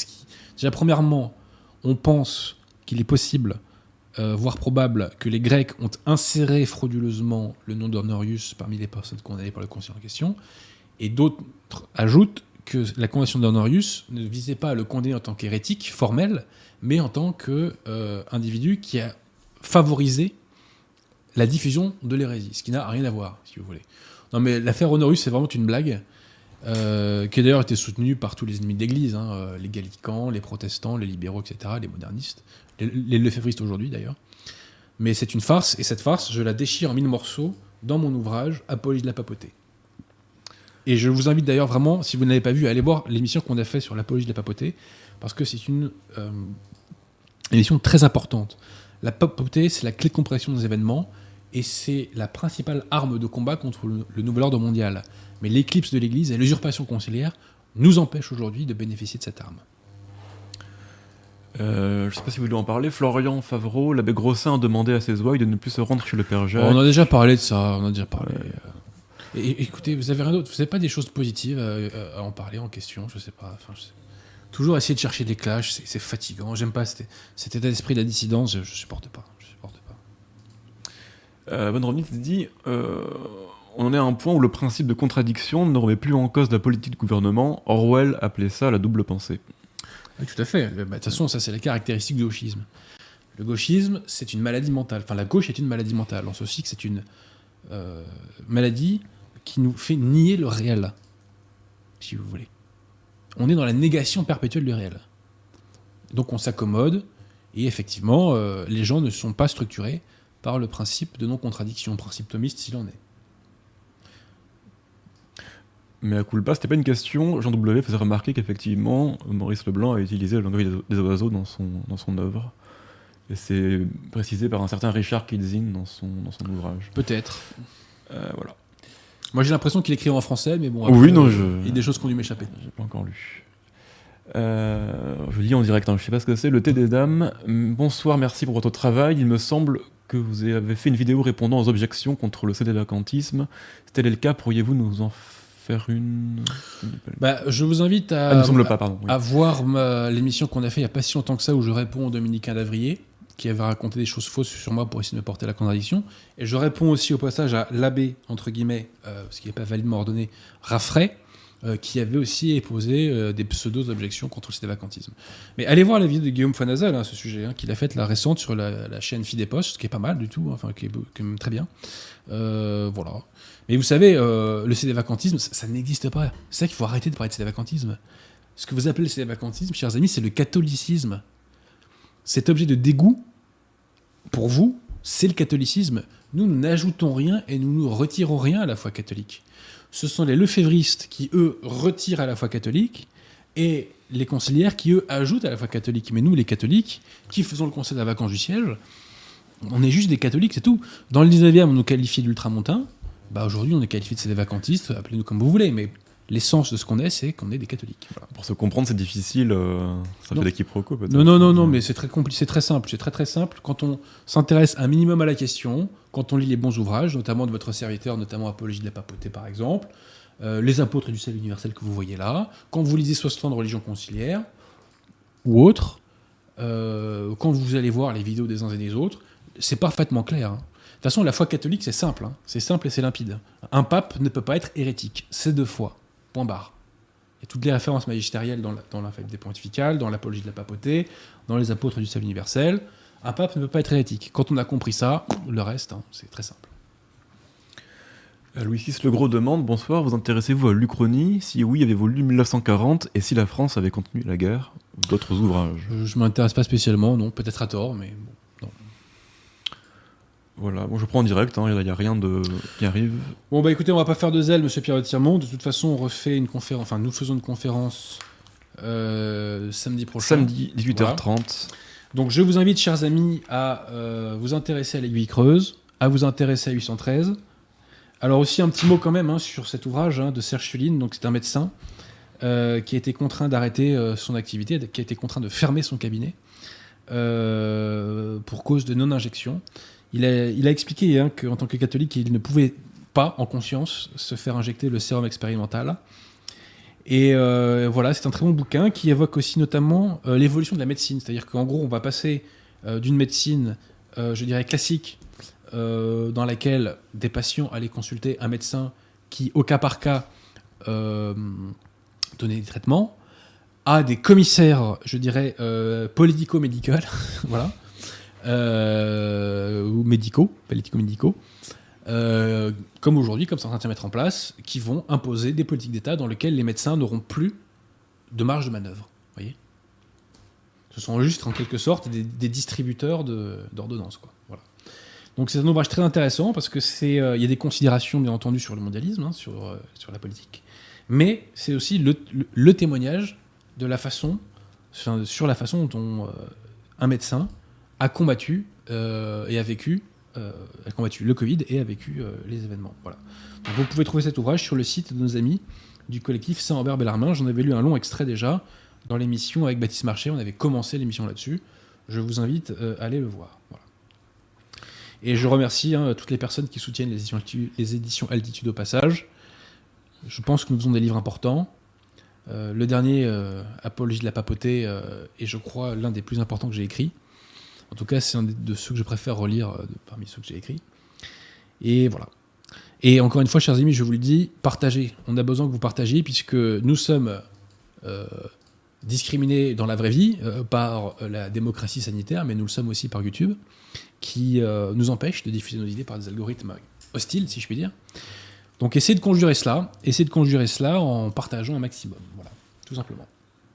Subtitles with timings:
[0.56, 1.34] déjà, premièrement,
[1.82, 3.58] on pense qu'il est possible,
[4.16, 9.50] voire probable, que les Grecs ont inséré frauduleusement le nom d'Honorius parmi les personnes condamnées
[9.50, 10.36] par le concile en question.
[11.00, 11.42] Et d'autres
[11.94, 16.44] ajoutent que la condamnation d'Honorius ne visait pas à le condamner en tant qu'hérétique formel,
[16.80, 19.14] mais en tant qu'individu qui a
[19.60, 20.34] favorisé
[21.36, 23.82] la diffusion de l'hérésie, ce qui n'a rien à voir, si vous voulez.
[24.32, 26.02] Non, mais l'affaire Honorius, c'est vraiment une blague,
[26.66, 29.68] euh, qui a d'ailleurs été soutenue par tous les ennemis de l'Église, hein, euh, les
[29.68, 32.44] gallicans, les protestants, les libéraux, etc., les modernistes,
[32.78, 34.14] les, les lefévristes aujourd'hui d'ailleurs.
[34.98, 38.12] Mais c'est une farce, et cette farce, je la déchire en mille morceaux dans mon
[38.14, 39.52] ouvrage Apologie de la papauté.
[40.86, 43.40] Et je vous invite d'ailleurs vraiment, si vous n'avez pas vu, à aller voir l'émission
[43.40, 44.74] qu'on a fait sur l'apologie de la papauté,
[45.20, 46.30] parce que c'est une euh,
[47.52, 48.56] émission très importante.
[49.02, 51.08] La papauté, c'est la clé de compréhension des événements,
[51.52, 55.02] et c'est la principale arme de combat contre le, le nouvel ordre mondial.
[55.42, 57.32] Mais l'éclipse de l'Église et l'usurpation conciliaire
[57.76, 59.56] nous empêchent aujourd'hui de bénéficier de cette arme.
[61.60, 62.90] Euh, je sais pas si vous voulez en parler.
[62.90, 66.16] Florian Favreau, l'abbé Grossin a demandé à ses ouailles de ne plus se rendre chez
[66.16, 66.64] le père Jacques.
[66.64, 68.34] on a déjà parlé de ça, on a déjà parlé.
[68.34, 68.68] euh.
[69.34, 72.32] Et, écoutez, vous avez rien d'autre Vous n'avez pas des choses positives à, à en
[72.32, 73.52] parler en question Je sais pas.
[73.54, 73.92] Enfin, je sais-
[74.50, 76.54] Toujours essayer de chercher des clashs, c'est fatigant.
[76.54, 79.24] J'aime pas cet, cet état d'esprit de la dissidence, je, je supporte pas.
[79.38, 79.96] Je supporte pas.
[81.52, 83.02] Euh, Romnitz dit euh,
[83.76, 86.28] On en est à un point où le principe de contradiction ne remet plus en
[86.28, 87.62] cause la politique du gouvernement.
[87.64, 89.40] Orwell appelait ça la double pensée.
[90.20, 90.68] Oui, tout à fait.
[90.68, 92.62] Bah, De toute façon, ça, c'est la caractéristique du gauchisme.
[93.38, 95.00] Le gauchisme, c'est une maladie mentale.
[95.02, 96.28] Enfin, la gauche est une maladie mentale.
[96.28, 97.02] On sait aussi que c'est une
[97.70, 98.04] euh,
[98.48, 99.00] maladie
[99.44, 100.92] qui nous fait nier le réel,
[102.00, 102.48] si vous voulez.
[103.38, 105.00] On est dans la négation perpétuelle du réel.
[106.12, 107.04] Donc on s'accommode,
[107.54, 110.02] et effectivement, euh, les gens ne sont pas structurés
[110.42, 112.98] par le principe de non-contradiction, principe thomiste s'il en est.
[116.04, 117.40] Mais à culpa, c'était pas une question.
[117.40, 121.68] Jean W faisait remarquer qu'effectivement, Maurice Leblanc a utilisé le langage des- oiseaux dans son,
[121.86, 122.52] dans son œuvre.
[123.30, 123.80] Et c'est
[124.10, 126.90] précisé par un certain Richard Kitzin dans son, dans son ouvrage.
[126.92, 127.40] Peut-être.
[128.10, 128.56] Euh, voilà.
[129.34, 131.70] Moi j'ai l'impression qu'il écrit en français, mais bon, Oui, non, euh, je- il y
[131.70, 132.46] a des choses qui ont dû m'échapper.
[132.62, 133.44] J'ai pas encore lu.
[134.36, 136.50] Euh, je lis en direct, hein, je sais pas ce que c'est.
[136.50, 137.32] Le thé des dames.
[137.46, 139.16] Bonsoir, merci pour votre travail.
[139.18, 143.46] Il me semble que vous avez fait une vidéo répondant aux objections contre le CD-vacantisme.
[143.86, 145.10] Si tel est le cas, pourriez-vous nous en
[145.66, 146.40] faire une?
[147.20, 148.98] Bah, je vous invite à, Ah, il me semble pas, pardon.
[149.02, 149.10] oui.
[149.10, 149.62] à voir
[150.10, 152.06] l'émission qu'on a fait il n'y a pas si longtemps que ça où je réponds
[152.06, 153.00] aux Dominicains d'Avrier
[153.36, 156.04] qui avait raconté des choses fausses sur moi pour essayer de me porter la contradiction.
[156.38, 159.64] Et je réponds aussi au passage à l'abbé, entre guillemets, euh, parce qu'il n'est pas
[159.64, 160.30] validement ordonné,
[160.60, 161.16] Raffray,
[161.64, 165.12] euh, qui avait aussi posé euh, des pseudo-objections contre le vacantisme.
[165.56, 167.94] Mais allez voir la vidéo de Guillaume Fonazel à ce sujet, hein, qu'il a faite
[167.94, 171.38] la récente sur la, chaîne Fidépos, qui est pas mal du tout, enfin qui est,
[171.38, 171.68] très bien.
[172.32, 173.22] Euh, voilà.
[173.68, 176.32] Mais vous savez, euh, le CD-vacantisme, ça, ça n'existe pas.
[176.50, 177.96] C'est ça qu'il faut arrêter de parler de CD-vacantisme.
[178.56, 181.22] Ce que vous appelez le CD-vacantisme, chers amis, c'est le catholicisme.
[182.24, 183.22] Cet objet de dégoût,
[184.30, 186.02] pour vous, c'est le catholicisme.
[186.34, 189.42] Nous, n'ajoutons rien et nous ne retirons rien à la foi catholique.
[189.90, 193.08] Ce sont les lefévristes qui, eux, retirent à la foi catholique
[193.56, 196.12] et les conciliaires qui, eux, ajoutent à la foi catholique.
[196.12, 198.76] Mais nous, les catholiques, qui faisons le conseil de la vacance du siège,
[199.70, 200.80] on est juste des catholiques, c'est tout.
[201.10, 202.86] Dans le 19e, on nous qualifiait d'ultramontains.
[203.30, 205.90] Bah, Aujourd'hui, on est qualifié de vacantistes, appelez-nous comme vous voulez, mais
[206.32, 208.08] l'essence de ce qu'on est, c'est qu'on est des catholiques.
[208.14, 208.26] Voilà.
[208.34, 209.52] Pour se comprendre, c'est difficile.
[209.52, 210.40] euh, ça Non.
[210.42, 211.12] fait des quiproquos peut-être.
[211.12, 212.88] Non, non, non, non, mais c'est très compli- c'est très simple.
[212.90, 213.60] C'est très très simple.
[213.62, 217.46] Quand on s'intéresse un minimum à la question, quand on lit les bons ouvrages, notamment
[217.46, 219.88] de votre serviteur, notamment Apologie de la papauté par exemple,
[220.42, 223.50] euh, les apôtres du salut universel que vous voyez là, quand vous lisez 60 ans
[223.50, 224.42] de religion conciliaire
[225.44, 226.00] ou autre,
[226.58, 229.20] euh, quand vous allez voir les vidéos des uns et des autres,
[229.58, 230.50] c'est parfaitement clair.
[230.52, 230.54] hein.
[230.56, 232.24] De toute façon, la foi catholique, c'est simple.
[232.24, 232.32] hein.
[232.46, 233.38] C'est simple et c'est limpide.
[233.72, 235.26] Un pape ne peut pas être hérétique.
[235.30, 235.98] C'est deux fois.
[236.32, 236.72] Point barre.
[237.40, 240.42] Il y a toutes les références magistérielles dans la, dans la faculté pontificale, dans l'apologie
[240.42, 241.08] de la papauté,
[241.48, 242.80] dans les apôtres du salut universel.
[243.24, 244.30] Un pape ne peut pas être hérétique.
[244.32, 246.68] Quand on a compris ça, le reste, hein, c'est très simple.
[248.56, 251.40] Euh, Louis VI Le Gros demande Bonsoir, vous intéressez-vous à l'Uchronie?
[251.40, 254.72] Si oui, avez-vous lu 1940 Et si la France avait continué la guerre?
[255.08, 258.32] D'autres ouvrages Je, je m'intéresse pas spécialement, non, peut-être à tort, mais bon.
[260.56, 262.42] Voilà, bon, je prends en direct, hein, il n'y a rien de...
[262.78, 263.12] qui arrive.
[263.50, 265.38] Bon, bah écoutez, on va pas faire de zèle, monsieur Pierre de Tirmont.
[265.38, 268.18] De toute façon, on refait une conférence, enfin, nous faisons une conférence
[268.82, 270.36] euh, samedi prochain.
[270.36, 271.68] Samedi, 18h30.
[272.14, 276.24] Donc je vous invite, chers amis, à euh, vous intéresser à l'aiguille creuse, à vous
[276.24, 277.34] intéresser à 813,
[278.20, 280.98] Alors aussi un petit mot quand même hein, sur cet ouvrage hein, de Serge Suline.
[280.98, 281.70] Donc c'est un médecin
[282.42, 285.96] euh, qui a été contraint d'arrêter son activité, qui a été contraint de fermer son
[285.96, 286.34] cabinet
[287.06, 289.60] pour cause de non-injection.
[290.12, 292.74] Il a, expliqué hein, qu'en tant que catholique, il ne pouvait
[293.14, 295.96] pas, en conscience, se faire injecter le sérum expérimental.
[297.06, 300.80] Et euh, voilà, c'est un très bon bouquin qui évoque aussi notamment euh, l'évolution de
[300.80, 301.18] la médecine.
[301.20, 302.44] C'est-à-dire qu'en gros, on va passer
[302.84, 303.76] euh, d'une médecine,
[304.16, 305.18] je dirais, classique,
[305.72, 308.92] dans laquelle des patients allaient consulter un médecin
[309.30, 310.26] qui, au cas par cas,
[310.86, 313.16] donnait des traitements,
[313.86, 315.56] à des commissaires, je dirais,
[316.14, 316.92] politico-médicaux,
[317.48, 317.72] voilà,
[318.44, 321.34] euh, ou médicaux, politico-médicaux,
[322.08, 325.64] euh, comme aujourd'hui, comme c'est en train de mettre en place, qui vont imposer des
[325.64, 327.54] politiques d'État dans lesquelles les médecins n'auront plus
[328.32, 329.08] de marge de manœuvre.
[329.36, 329.56] voyez
[330.90, 334.16] Ce sont juste, en quelque sorte, des, des distributeurs de- d'ordonnances.
[334.16, 334.32] quoi.
[334.48, 334.62] Voilà.
[335.36, 338.58] Donc c'est un ouvrage très intéressant parce que euh, y a des considérations, bien entendu,
[338.60, 340.62] sur le mondialisme, hein, sur, sur la politique,
[341.08, 343.38] mais c'est aussi le, le- le témoignage
[343.78, 344.38] de la façon,
[344.92, 346.28] sur la façon dont
[346.98, 347.48] un médecin
[348.02, 350.02] a combattu euh, et a vécu
[350.38, 350.50] euh,
[350.86, 352.94] a combattu le Covid et a vécu euh, les événements.
[353.02, 353.18] Voilà.
[353.76, 355.60] Vous pouvez trouver cet ouvrage sur le site de nos amis
[356.08, 357.34] du collectif Saint-Robert Bellarmin.
[357.34, 358.64] J'en avais lu un long extrait déjà
[359.08, 360.30] dans l'émission avec Baptiste Marché.
[360.30, 361.60] On avait commencé l'émission là-dessus.
[362.08, 363.58] Je vous invite euh, à aller le voir.
[365.22, 367.40] Et je remercie hein, toutes les personnes qui soutiennent les éditions,
[367.78, 369.28] les éditions Altitude au passage.
[370.26, 371.72] Je pense que nous faisons des livres importants.
[372.48, 373.24] Le dernier,
[373.84, 374.82] Apologie de la papauté,
[375.38, 377.12] est, je crois, l'un des plus importants que j'ai écrit.
[377.92, 380.46] En tout cas, c'est un de ceux que je préfère relire euh, parmi ceux que
[380.46, 380.80] j'ai écrits.
[381.82, 382.30] Et voilà.
[383.02, 385.14] Et encore une fois, chers amis, je vous le dis, partagez.
[385.28, 387.42] On a besoin que vous partagiez, puisque nous sommes
[388.04, 388.26] euh,
[389.02, 393.08] discriminés dans la vraie vie euh, par la démocratie sanitaire, mais nous le sommes aussi
[393.08, 393.54] par YouTube,
[394.20, 394.62] qui
[394.94, 396.76] nous empêche de diffuser nos idées par des algorithmes
[397.12, 397.90] hostiles, si je puis dire.
[398.78, 402.20] Donc essayez de conjurer cela, essayez de conjurer cela en partageant un maximum.
[402.36, 402.52] Voilà,
[402.86, 403.26] tout simplement.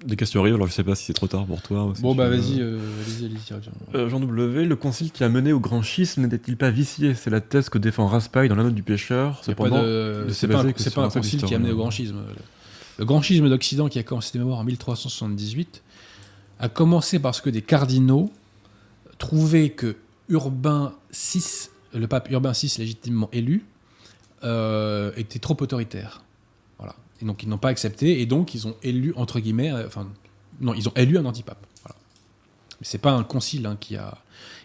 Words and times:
Des 0.05 0.15
questions 0.15 0.41
arrivent, 0.41 0.55
alors 0.55 0.67
je 0.67 0.73
sais 0.73 0.83
pas 0.83 0.93
si 0.95 1.05
c'est 1.05 1.13
trop 1.13 1.27
tard 1.27 1.45
pour 1.45 1.61
toi. 1.61 1.85
ou 1.85 1.95
si 1.95 2.01
Bon, 2.03 2.13
bah 2.13 2.29
vas-y, 2.29 2.61
euh, 2.61 2.77
allez-y, 3.03 3.25
allez-y. 3.25 3.53
reviens. 3.53 3.71
Euh, 3.95 4.09
Jean 4.09 4.19
W, 4.19 4.65
le 4.65 4.75
concile 4.75 5.11
qui 5.11 5.23
a 5.23 5.29
mené 5.29 5.53
au 5.53 5.59
grand 5.59 5.81
schisme 5.81 6.21
n'était-il 6.21 6.55
pas 6.55 6.69
vicié? 6.69 7.15
C'est 7.15 7.31
la 7.31 7.41
thèse 7.41 7.69
que 7.69 7.79
défend 7.79 8.05
Raspail 8.07 8.47
dans 8.47 8.55
la 8.55 8.63
note 8.63 8.75
du 8.75 8.83
pêcheur. 8.83 9.37
Pas 9.37 9.43
Cependant, 9.43 9.81
de- 9.81 10.27
C'est 10.31 10.47
pas, 10.47 10.63
c'est 10.75 10.89
sur 10.91 11.01
pas 11.01 11.07
un 11.07 11.09
concile 11.09 11.41
qui 11.43 11.53
a 11.53 11.57
amené 11.57 11.71
au 11.71 11.77
grand 11.77 11.89
schisme. 11.91 12.17
Le 12.99 13.05
grand 13.05 13.21
schisme 13.23 13.49
d'Occident, 13.49 13.89
qui 13.89 13.97
a 13.99 14.03
commencé 14.03 14.37
de 14.37 14.43
mémoire 14.43 14.59
en 14.59 14.63
1378, 14.63 15.81
a 16.59 16.69
commencé 16.69 17.19
parce 17.19 17.41
que 17.41 17.49
des 17.49 17.61
cardinaux 17.61 18.31
trouvaient 19.17 19.69
que 19.69 19.95
Urbain 20.29 20.93
VI, 21.11 21.69
le 21.93 22.07
pape 22.07 22.29
Urbain 22.31 22.51
VI 22.51 22.73
légitimement 22.79 23.29
élu, 23.33 23.65
euh, 24.43 25.11
était 25.17 25.39
trop 25.39 25.57
autoritaire. 25.59 26.21
Et 27.21 27.25
donc 27.25 27.43
ils 27.43 27.49
n'ont 27.49 27.57
pas 27.57 27.69
accepté, 27.69 28.21
et 28.21 28.25
donc 28.25 28.53
ils 28.53 28.67
ont 28.67 28.75
élu, 28.83 29.13
entre 29.15 29.39
guillemets, 29.39 29.71
euh, 29.71 29.87
enfin, 29.87 30.07
non, 30.59 30.73
ils 30.73 30.87
ont 30.87 30.93
élu 30.95 31.17
un 31.17 31.25
antipape. 31.25 31.65
Voilà. 31.83 31.95
Mais 32.79 32.85
c'est 32.85 32.97
pas 32.97 33.11
un 33.11 33.23
concile 33.23 33.65
hein, 33.65 33.77
qui 33.79 33.95
a. 33.95 34.17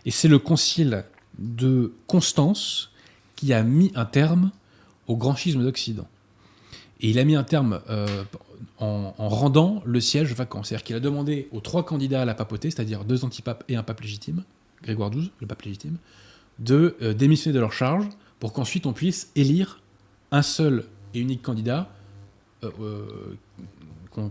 Et 0.04 0.10
c'est 0.10 0.28
le 0.28 0.38
concile 0.38 1.04
de 1.38 1.94
Constance 2.06 2.90
qui 3.36 3.52
a 3.52 3.62
mis 3.62 3.90
un 3.94 4.04
terme 4.04 4.50
au 5.06 5.16
grand 5.16 5.34
schisme 5.34 5.62
d'Occident. 5.62 6.06
Et 7.00 7.10
il 7.10 7.18
a 7.18 7.24
mis 7.24 7.34
un 7.34 7.42
terme 7.42 7.80
euh, 7.88 8.24
en, 8.78 9.14
en 9.16 9.28
rendant 9.28 9.82
le 9.84 10.00
siège 10.00 10.32
vacant. 10.34 10.62
C'est-à-dire 10.62 10.84
qu'il 10.84 10.96
a 10.96 11.00
demandé 11.00 11.48
aux 11.52 11.60
trois 11.60 11.84
candidats 11.84 12.22
à 12.22 12.24
la 12.24 12.34
papauté, 12.34 12.70
c'est-à-dire 12.70 13.04
deux 13.04 13.24
antipapes 13.24 13.64
et 13.68 13.76
un 13.76 13.82
pape 13.82 14.00
légitime, 14.00 14.44
Grégoire 14.82 15.10
XII, 15.10 15.30
le 15.40 15.46
pape 15.46 15.62
légitime, 15.62 15.96
de 16.58 16.96
euh, 17.02 17.14
démissionner 17.14 17.54
de 17.54 17.60
leur 17.60 17.72
charge 17.72 18.06
pour 18.38 18.52
qu'ensuite 18.52 18.86
on 18.86 18.92
puisse 18.92 19.30
élire 19.36 19.80
un 20.30 20.42
seul 20.42 20.84
et 21.14 21.20
unique 21.20 21.42
candidat 21.42 21.88
euh, 22.64 22.70
euh, 22.80 23.36
euh, 24.18 24.28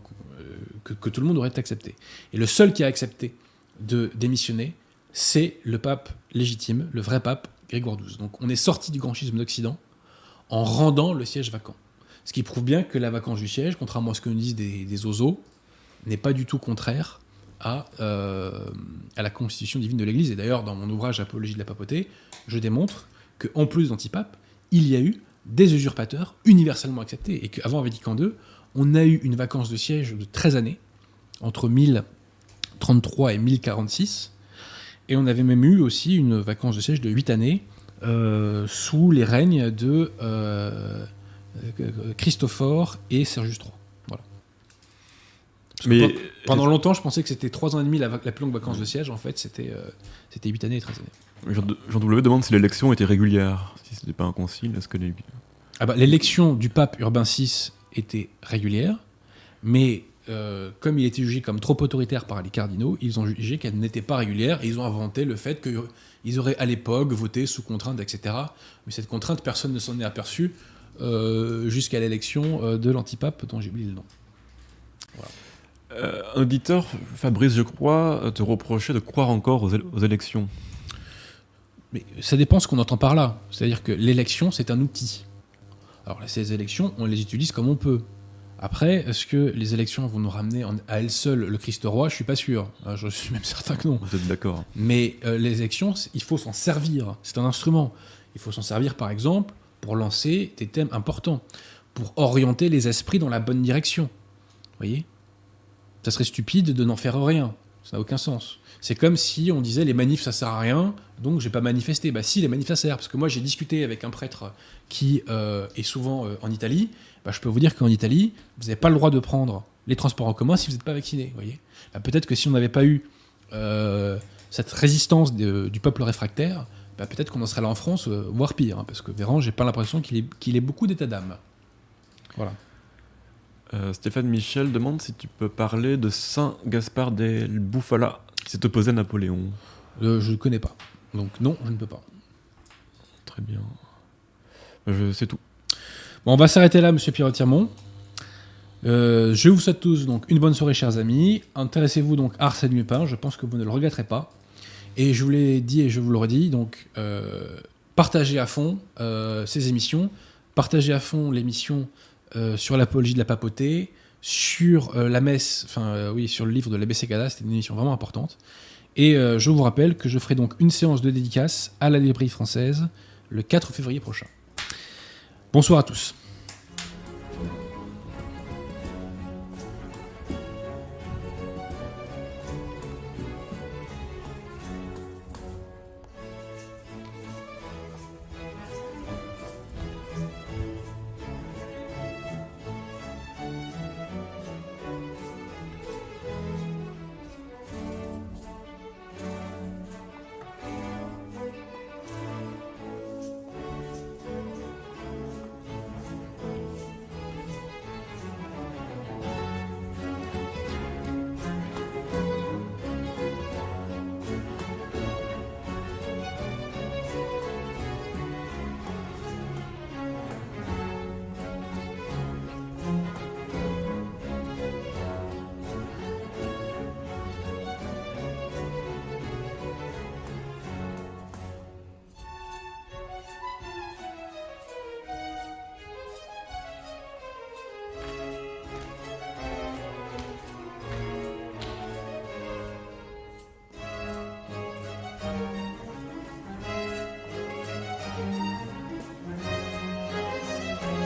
que, 0.83 1.09
tout 1.09 1.21
le 1.21 1.27
monde 1.27 1.37
aurait 1.37 1.57
accepté. 1.57 1.95
Et 2.33 2.37
le 2.37 2.45
seul 2.45 2.71
qui 2.71 2.83
a 2.83 2.87
accepté 2.87 3.33
de 3.79 4.11
démissionner, 4.15 4.73
c'est 5.11 5.57
le 5.63 5.79
pape 5.79 6.09
légitime, 6.33 6.87
le 6.91 7.01
vrai 7.01 7.19
pape 7.19 7.47
Grégoire 7.69 7.97
XII. 7.97 8.17
Donc 8.17 8.39
on 8.41 8.49
est 8.49 8.55
sorti 8.55 8.91
du 8.91 8.99
grand 8.99 9.13
schisme 9.13 9.37
d'Occident 9.37 9.77
en 10.49 10.63
rendant 10.63 11.13
le 11.13 11.25
siège 11.25 11.51
vacant. 11.51 11.75
Ce 12.25 12.33
qui 12.33 12.43
prouve 12.43 12.63
bien 12.63 12.83
que 12.83 12.97
la 12.97 13.09
vacance 13.09 13.39
du 13.39 13.47
siège, 13.47 13.75
contrairement 13.75 14.11
à 14.11 14.13
ce 14.13 14.21
que 14.21 14.29
nous 14.29 14.35
disent 14.35 14.55
des, 14.55 14.85
des 14.85 15.05
oiseaux, 15.05 15.41
n'est 16.05 16.17
pas 16.17 16.33
du 16.33 16.45
tout 16.45 16.59
contraire 16.59 17.19
à, 17.59 17.85
à 17.99 19.21
la 19.21 19.29
constitution 19.29 19.79
divine 19.79 19.97
de 19.97 20.03
l'Église. 20.03 20.31
Et 20.31 20.35
d'ailleurs, 20.35 20.63
dans 20.63 20.75
mon 20.75 20.89
ouvrage 20.89 21.19
Apologie 21.19 21.53
de 21.53 21.59
la 21.59 21.65
papauté, 21.65 22.07
je 22.47 22.59
démontre 22.59 23.07
qu'en 23.39 23.65
plus 23.65 23.89
d'antipapes, 23.89 24.37
il 24.71 24.87
y 24.87 24.95
a 24.95 24.99
eu 24.99 25.21
des 25.45 25.73
usurpateurs 25.73 26.35
universellement 26.45 27.01
acceptés. 27.01 27.43
Et 27.43 27.49
qu'avant 27.49 27.81
Vatican 27.81 28.15
II, 28.15 28.31
on 28.75 28.95
a 28.95 29.03
eu 29.03 29.19
une 29.23 29.35
vacance 29.35 29.69
de 29.69 29.75
siège 29.75 30.15
de 30.15 30.25
13 30.25 30.55
années, 30.55 30.79
entre 31.41 31.67
1033 31.69 33.33
et 33.33 33.37
1046. 33.37 34.33
Et 35.09 35.17
on 35.17 35.27
avait 35.27 35.43
même 35.43 35.63
eu 35.63 35.81
aussi 35.81 36.15
une 36.15 36.39
vacance 36.39 36.75
de 36.75 36.81
siège 36.81 37.01
de 37.01 37.09
8 37.09 37.29
années 37.29 37.63
euh, 38.03 38.65
sous 38.67 39.11
les 39.11 39.23
règnes 39.23 39.69
de 39.69 40.11
euh, 40.21 41.05
euh, 41.79 42.13
Christophore 42.17 42.97
et 43.09 43.25
Sergius 43.25 43.57
III. 43.59 43.71
Voilà. 45.85 46.07
Que 46.07 46.07
Mais 46.07 46.13
pe- 46.13 46.19
pendant 46.45 46.65
longtemps, 46.65 46.93
je 46.93 47.01
pensais 47.01 47.21
que 47.23 47.29
c'était 47.29 47.49
3 47.49 47.75
ans 47.75 47.81
et 47.81 47.83
demi 47.83 47.97
la, 47.97 48.09
plus 48.09 48.43
longue 48.45 48.53
vacance 48.53 48.79
de 48.79 48.85
siège. 48.85 49.09
En 49.09 49.17
fait, 49.17 49.37
c'était 49.37 49.71
euh, 49.75 49.81
c'était 50.29 50.49
8 50.49 50.63
années 50.63 50.77
et 50.77 50.81
13 50.81 50.97
années. 50.99 51.53
Jean, 51.55 51.63
Jean 51.89 51.99
W 51.99 52.21
demande 52.21 52.43
si 52.43 52.53
l'élection 52.53 52.93
était 52.93 53.05
régulière. 53.05 53.75
Si 53.83 53.95
c'était 53.95 54.13
pas 54.13 54.23
un 54.25 54.33
concile, 54.33 54.73
est-ce 54.77 54.87
que 54.87 54.97
les... 54.97 55.13
Ah 55.79 55.85
bah, 55.85 55.95
L'élection 55.95 56.53
du 56.53 56.69
pape 56.69 56.99
Urbain 56.99 57.23
VI 57.23 57.71
était 57.93 58.29
régulière, 58.43 58.97
mais 59.63 60.03
euh, 60.29 60.69
comme 60.79 60.99
il 60.99 61.05
était 61.05 61.23
jugé 61.23 61.41
comme 61.41 61.59
trop 61.59 61.75
autoritaire 61.81 62.25
par 62.25 62.41
les 62.43 62.49
cardinaux, 62.51 62.97
ils 63.01 63.19
ont 63.19 63.25
jugé 63.25 63.57
qu'elle 63.57 63.77
n'était 63.77 64.03
pas 64.03 64.17
régulière 64.17 64.63
et 64.63 64.67
ils 64.67 64.79
ont 64.79 64.85
inventé 64.85 65.25
le 65.25 65.35
fait 65.35 65.59
qu'ils 65.61 66.39
auraient 66.39 66.55
à 66.57 66.65
l'époque 66.65 67.11
voté 67.11 67.47
sous 67.47 67.63
contrainte, 67.63 67.99
etc. 67.99 68.35
Mais 68.85 68.91
cette 68.91 69.07
contrainte, 69.07 69.43
personne 69.43 69.73
ne 69.73 69.79
s'en 69.79 69.99
est 69.99 70.03
aperçu 70.03 70.53
euh, 71.01 71.67
jusqu'à 71.69 71.99
l'élection 71.99 72.63
euh, 72.63 72.77
de 72.77 72.91
l'antipape 72.91 73.45
dont 73.47 73.59
j'ai 73.59 73.69
oublié 73.71 73.87
le 73.87 73.93
nom. 73.93 74.03
Euh, 75.93 76.21
un 76.35 76.41
auditeur, 76.41 76.85
Fabrice, 77.15 77.53
je 77.53 77.61
crois, 77.61 78.31
te 78.33 78.41
reprochait 78.43 78.93
de 78.93 78.99
croire 78.99 79.29
encore 79.29 79.63
aux, 79.63 79.71
éle- 79.71 79.83
aux 79.93 79.99
élections. 79.99 80.47
Mais 81.93 82.05
ça 82.21 82.37
dépend 82.37 82.59
ce 82.59 82.67
qu'on 82.67 82.79
entend 82.79 82.97
par 82.97 83.15
là. 83.15 83.37
C'est-à-dire 83.51 83.83
que 83.83 83.91
l'élection, 83.91 84.51
c'est 84.51 84.71
un 84.71 84.79
outil. 84.79 85.25
Alors, 86.05 86.19
ces 86.27 86.53
élections, 86.53 86.93
on 86.97 87.05
les 87.05 87.21
utilise 87.21 87.51
comme 87.51 87.67
on 87.67 87.75
peut. 87.75 88.01
Après, 88.59 89.03
est-ce 89.07 89.25
que 89.25 89.51
les 89.55 89.73
élections 89.73 90.05
vont 90.07 90.19
nous 90.19 90.29
ramener 90.29 90.63
en- 90.63 90.75
à 90.87 90.99
elles 90.99 91.09
seules 91.11 91.39
le 91.45 91.57
Christ 91.57 91.81
roi? 91.85 92.07
Je 92.09 92.15
suis 92.15 92.23
pas 92.23 92.35
sûr. 92.35 92.69
Euh, 92.87 92.95
Je 92.95 93.07
suis 93.09 93.31
même 93.33 93.43
certain 93.43 93.75
que 93.75 93.87
non. 93.87 93.99
Vous 94.01 94.15
êtes 94.15 94.27
d'accord 94.27 94.63
Mais 94.75 95.17
euh, 95.25 95.37
les 95.37 95.59
élections, 95.59 95.93
il 96.13 96.23
faut 96.23 96.37
s'en 96.37 96.53
servir. 96.53 97.15
C'est 97.23 97.37
un 97.37 97.45
instrument. 97.45 97.93
Il 98.35 98.39
faut 98.41 98.51
s'en 98.53 98.61
servir, 98.61 98.95
par 98.95 99.09
exemple, 99.09 99.53
pour 99.81 99.95
lancer 99.95 100.53
des 100.57 100.67
thèmes 100.67 100.89
importants, 100.91 101.41
pour 101.93 102.13
orienter 102.15 102.69
les 102.69 102.87
esprits 102.87 103.19
dans 103.19 103.29
la 103.29 103.39
bonne 103.39 103.61
direction. 103.61 104.03
Vous 104.03 104.77
voyez? 104.77 105.05
Ça 106.03 106.11
serait 106.11 106.23
stupide 106.23 106.73
de 106.73 106.83
n'en 106.83 106.95
faire 106.95 107.21
rien. 107.23 107.53
Ça 107.83 107.97
n'a 107.97 108.01
aucun 108.01 108.17
sens. 108.17 108.59
C'est 108.79 108.95
comme 108.95 109.17
si 109.17 109.51
on 109.51 109.61
disait 109.61 109.85
les 109.85 109.93
manifs 109.93 110.21
ça 110.21 110.31
sert 110.31 110.47
à 110.47 110.59
rien, 110.59 110.95
donc 111.21 111.39
j'ai 111.39 111.49
pas 111.49 111.61
manifesté. 111.61 112.11
Bah 112.11 112.23
si, 112.23 112.41
les 112.41 112.47
manifs 112.47 112.67
ça 112.67 112.75
sert, 112.75 112.95
parce 112.97 113.07
que 113.07 113.17
moi 113.17 113.27
j'ai 113.27 113.39
discuté 113.39 113.83
avec 113.83 114.03
un 114.03 114.09
prêtre 114.09 114.53
qui 114.89 115.23
euh, 115.29 115.67
est 115.75 115.83
souvent 115.83 116.25
euh, 116.25 116.35
en 116.41 116.51
Italie. 116.51 116.89
Bah, 117.23 117.31
je 117.31 117.39
peux 117.39 117.49
vous 117.49 117.59
dire 117.59 117.75
qu'en 117.75 117.87
Italie, 117.87 118.33
vous 118.57 118.65
n'avez 118.65 118.75
pas 118.75 118.89
le 118.89 118.95
droit 118.95 119.11
de 119.11 119.19
prendre 119.19 119.63
les 119.87 119.95
transports 119.95 120.27
en 120.27 120.33
commun 120.33 120.57
si 120.57 120.67
vous 120.67 120.73
n'êtes 120.73 120.83
pas 120.83 120.93
vacciné. 120.93 121.31
Voyez. 121.35 121.59
Bah, 121.93 121.99
peut-être 121.99 122.25
que 122.25 122.33
si 122.33 122.47
on 122.47 122.51
n'avait 122.51 122.69
pas 122.69 122.83
eu 122.83 123.03
euh, 123.53 124.17
cette 124.49 124.71
résistance 124.71 125.33
du 125.33 125.79
peuple 125.79 126.01
réfractaire, 126.01 126.65
bah, 126.97 127.05
peut-être 127.05 127.31
qu'on 127.31 127.41
en 127.41 127.45
serait 127.45 127.61
là 127.61 127.67
en 127.67 127.75
France, 127.75 128.07
voire 128.07 128.55
pire, 128.55 128.79
hein, 128.79 128.83
parce 128.85 129.03
que 129.03 129.11
Véran, 129.11 129.41
j'ai 129.41 129.51
pas 129.51 129.63
l'impression 129.63 130.01
qu'il 130.01 130.17
ait, 130.17 130.25
qu'il 130.39 130.55
ait 130.55 130.61
beaucoup 130.61 130.87
d'état 130.87 131.05
d'âme. 131.05 131.37
Voilà. 132.35 132.53
Euh, 133.73 133.93
Stéphane 133.93 134.27
Michel 134.27 134.71
demande 134.71 135.01
si 135.01 135.13
tu 135.13 135.27
peux 135.27 135.47
parler 135.47 135.95
de 135.97 136.09
Saint 136.09 136.57
Gaspard 136.65 137.11
del 137.11 137.59
Bufala 137.59 138.19
qui 138.43 138.51
s'est 138.51 138.65
opposé 138.65 138.89
à 138.89 138.93
Napoléon. 138.93 139.39
Euh, 140.01 140.19
je 140.19 140.31
ne 140.31 140.35
connais 140.35 140.59
pas. 140.59 140.75
Donc 141.13 141.29
non, 141.39 141.57
je 141.63 141.71
ne 141.71 141.77
peux 141.77 141.85
pas. 141.85 142.01
Très 143.25 143.41
bien. 143.41 143.61
Je 144.87 145.11
sais 145.11 145.27
tout. 145.27 145.39
Bon, 146.25 146.33
on 146.33 146.37
va 146.37 146.47
s'arrêter 146.47 146.81
là, 146.81 146.91
monsieur 146.91 147.11
Pierre 147.11 147.31
Tirmont. 147.31 147.69
Euh, 148.83 149.33
je 149.33 149.49
vous 149.49 149.59
souhaite 149.59 149.79
tous 149.79 150.05
donc 150.05 150.25
une 150.29 150.39
bonne 150.39 150.53
soirée, 150.53 150.73
chers 150.73 150.97
amis. 150.97 151.43
Intéressez-vous 151.55 152.15
donc 152.15 152.33
à 152.39 152.47
Arsène 152.47 152.73
Lupin, 152.73 153.05
je 153.05 153.15
pense 153.15 153.37
que 153.37 153.45
vous 153.45 153.57
ne 153.57 153.63
le 153.63 153.69
regretterez 153.69 154.03
pas. 154.03 154.31
Et 154.97 155.13
je 155.13 155.23
vous 155.23 155.29
l'ai 155.29 155.61
dit 155.61 155.81
et 155.81 155.89
je 155.89 156.01
vous 156.01 156.11
le 156.11 156.17
redis, 156.17 156.49
donc 156.49 156.89
euh, 156.97 157.59
partagez 157.95 158.39
à 158.39 158.45
fond 158.45 158.77
euh, 158.99 159.45
ces 159.45 159.69
émissions, 159.69 160.09
partagez 160.55 160.91
à 160.91 160.99
fond 160.99 161.31
l'émission 161.31 161.81
euh, 161.81 162.10
sur 162.55 162.77
l'apologie 162.77 163.13
de 163.13 163.19
la 163.19 163.25
papauté, 163.25 163.91
sur 164.21 164.95
euh, 164.95 165.09
la 165.09 165.19
messe, 165.19 165.65
enfin 165.65 165.87
euh, 165.87 166.11
oui, 166.11 166.27
sur 166.27 166.45
le 166.45 166.51
livre 166.51 166.69
de 166.69 166.77
l'abbé 166.77 166.93
Segada, 166.93 167.29
c'était 167.29 167.43
une 167.43 167.51
émission 167.51 167.75
vraiment 167.75 167.93
importante. 167.93 168.37
Et 168.95 169.15
euh, 169.15 169.39
je 169.39 169.49
vous 169.49 169.63
rappelle 169.63 169.95
que 169.95 170.09
je 170.09 170.19
ferai 170.19 170.35
donc 170.35 170.53
une 170.59 170.69
séance 170.69 171.01
de 171.01 171.09
dédicace 171.09 171.75
à 171.79 171.89
la 171.89 171.97
librairie 171.97 172.29
française 172.29 172.87
le 173.29 173.41
4 173.41 173.73
février 173.73 173.99
prochain. 173.99 174.27
Bonsoir 175.53 175.79
à 175.79 175.83
tous. 175.83 176.13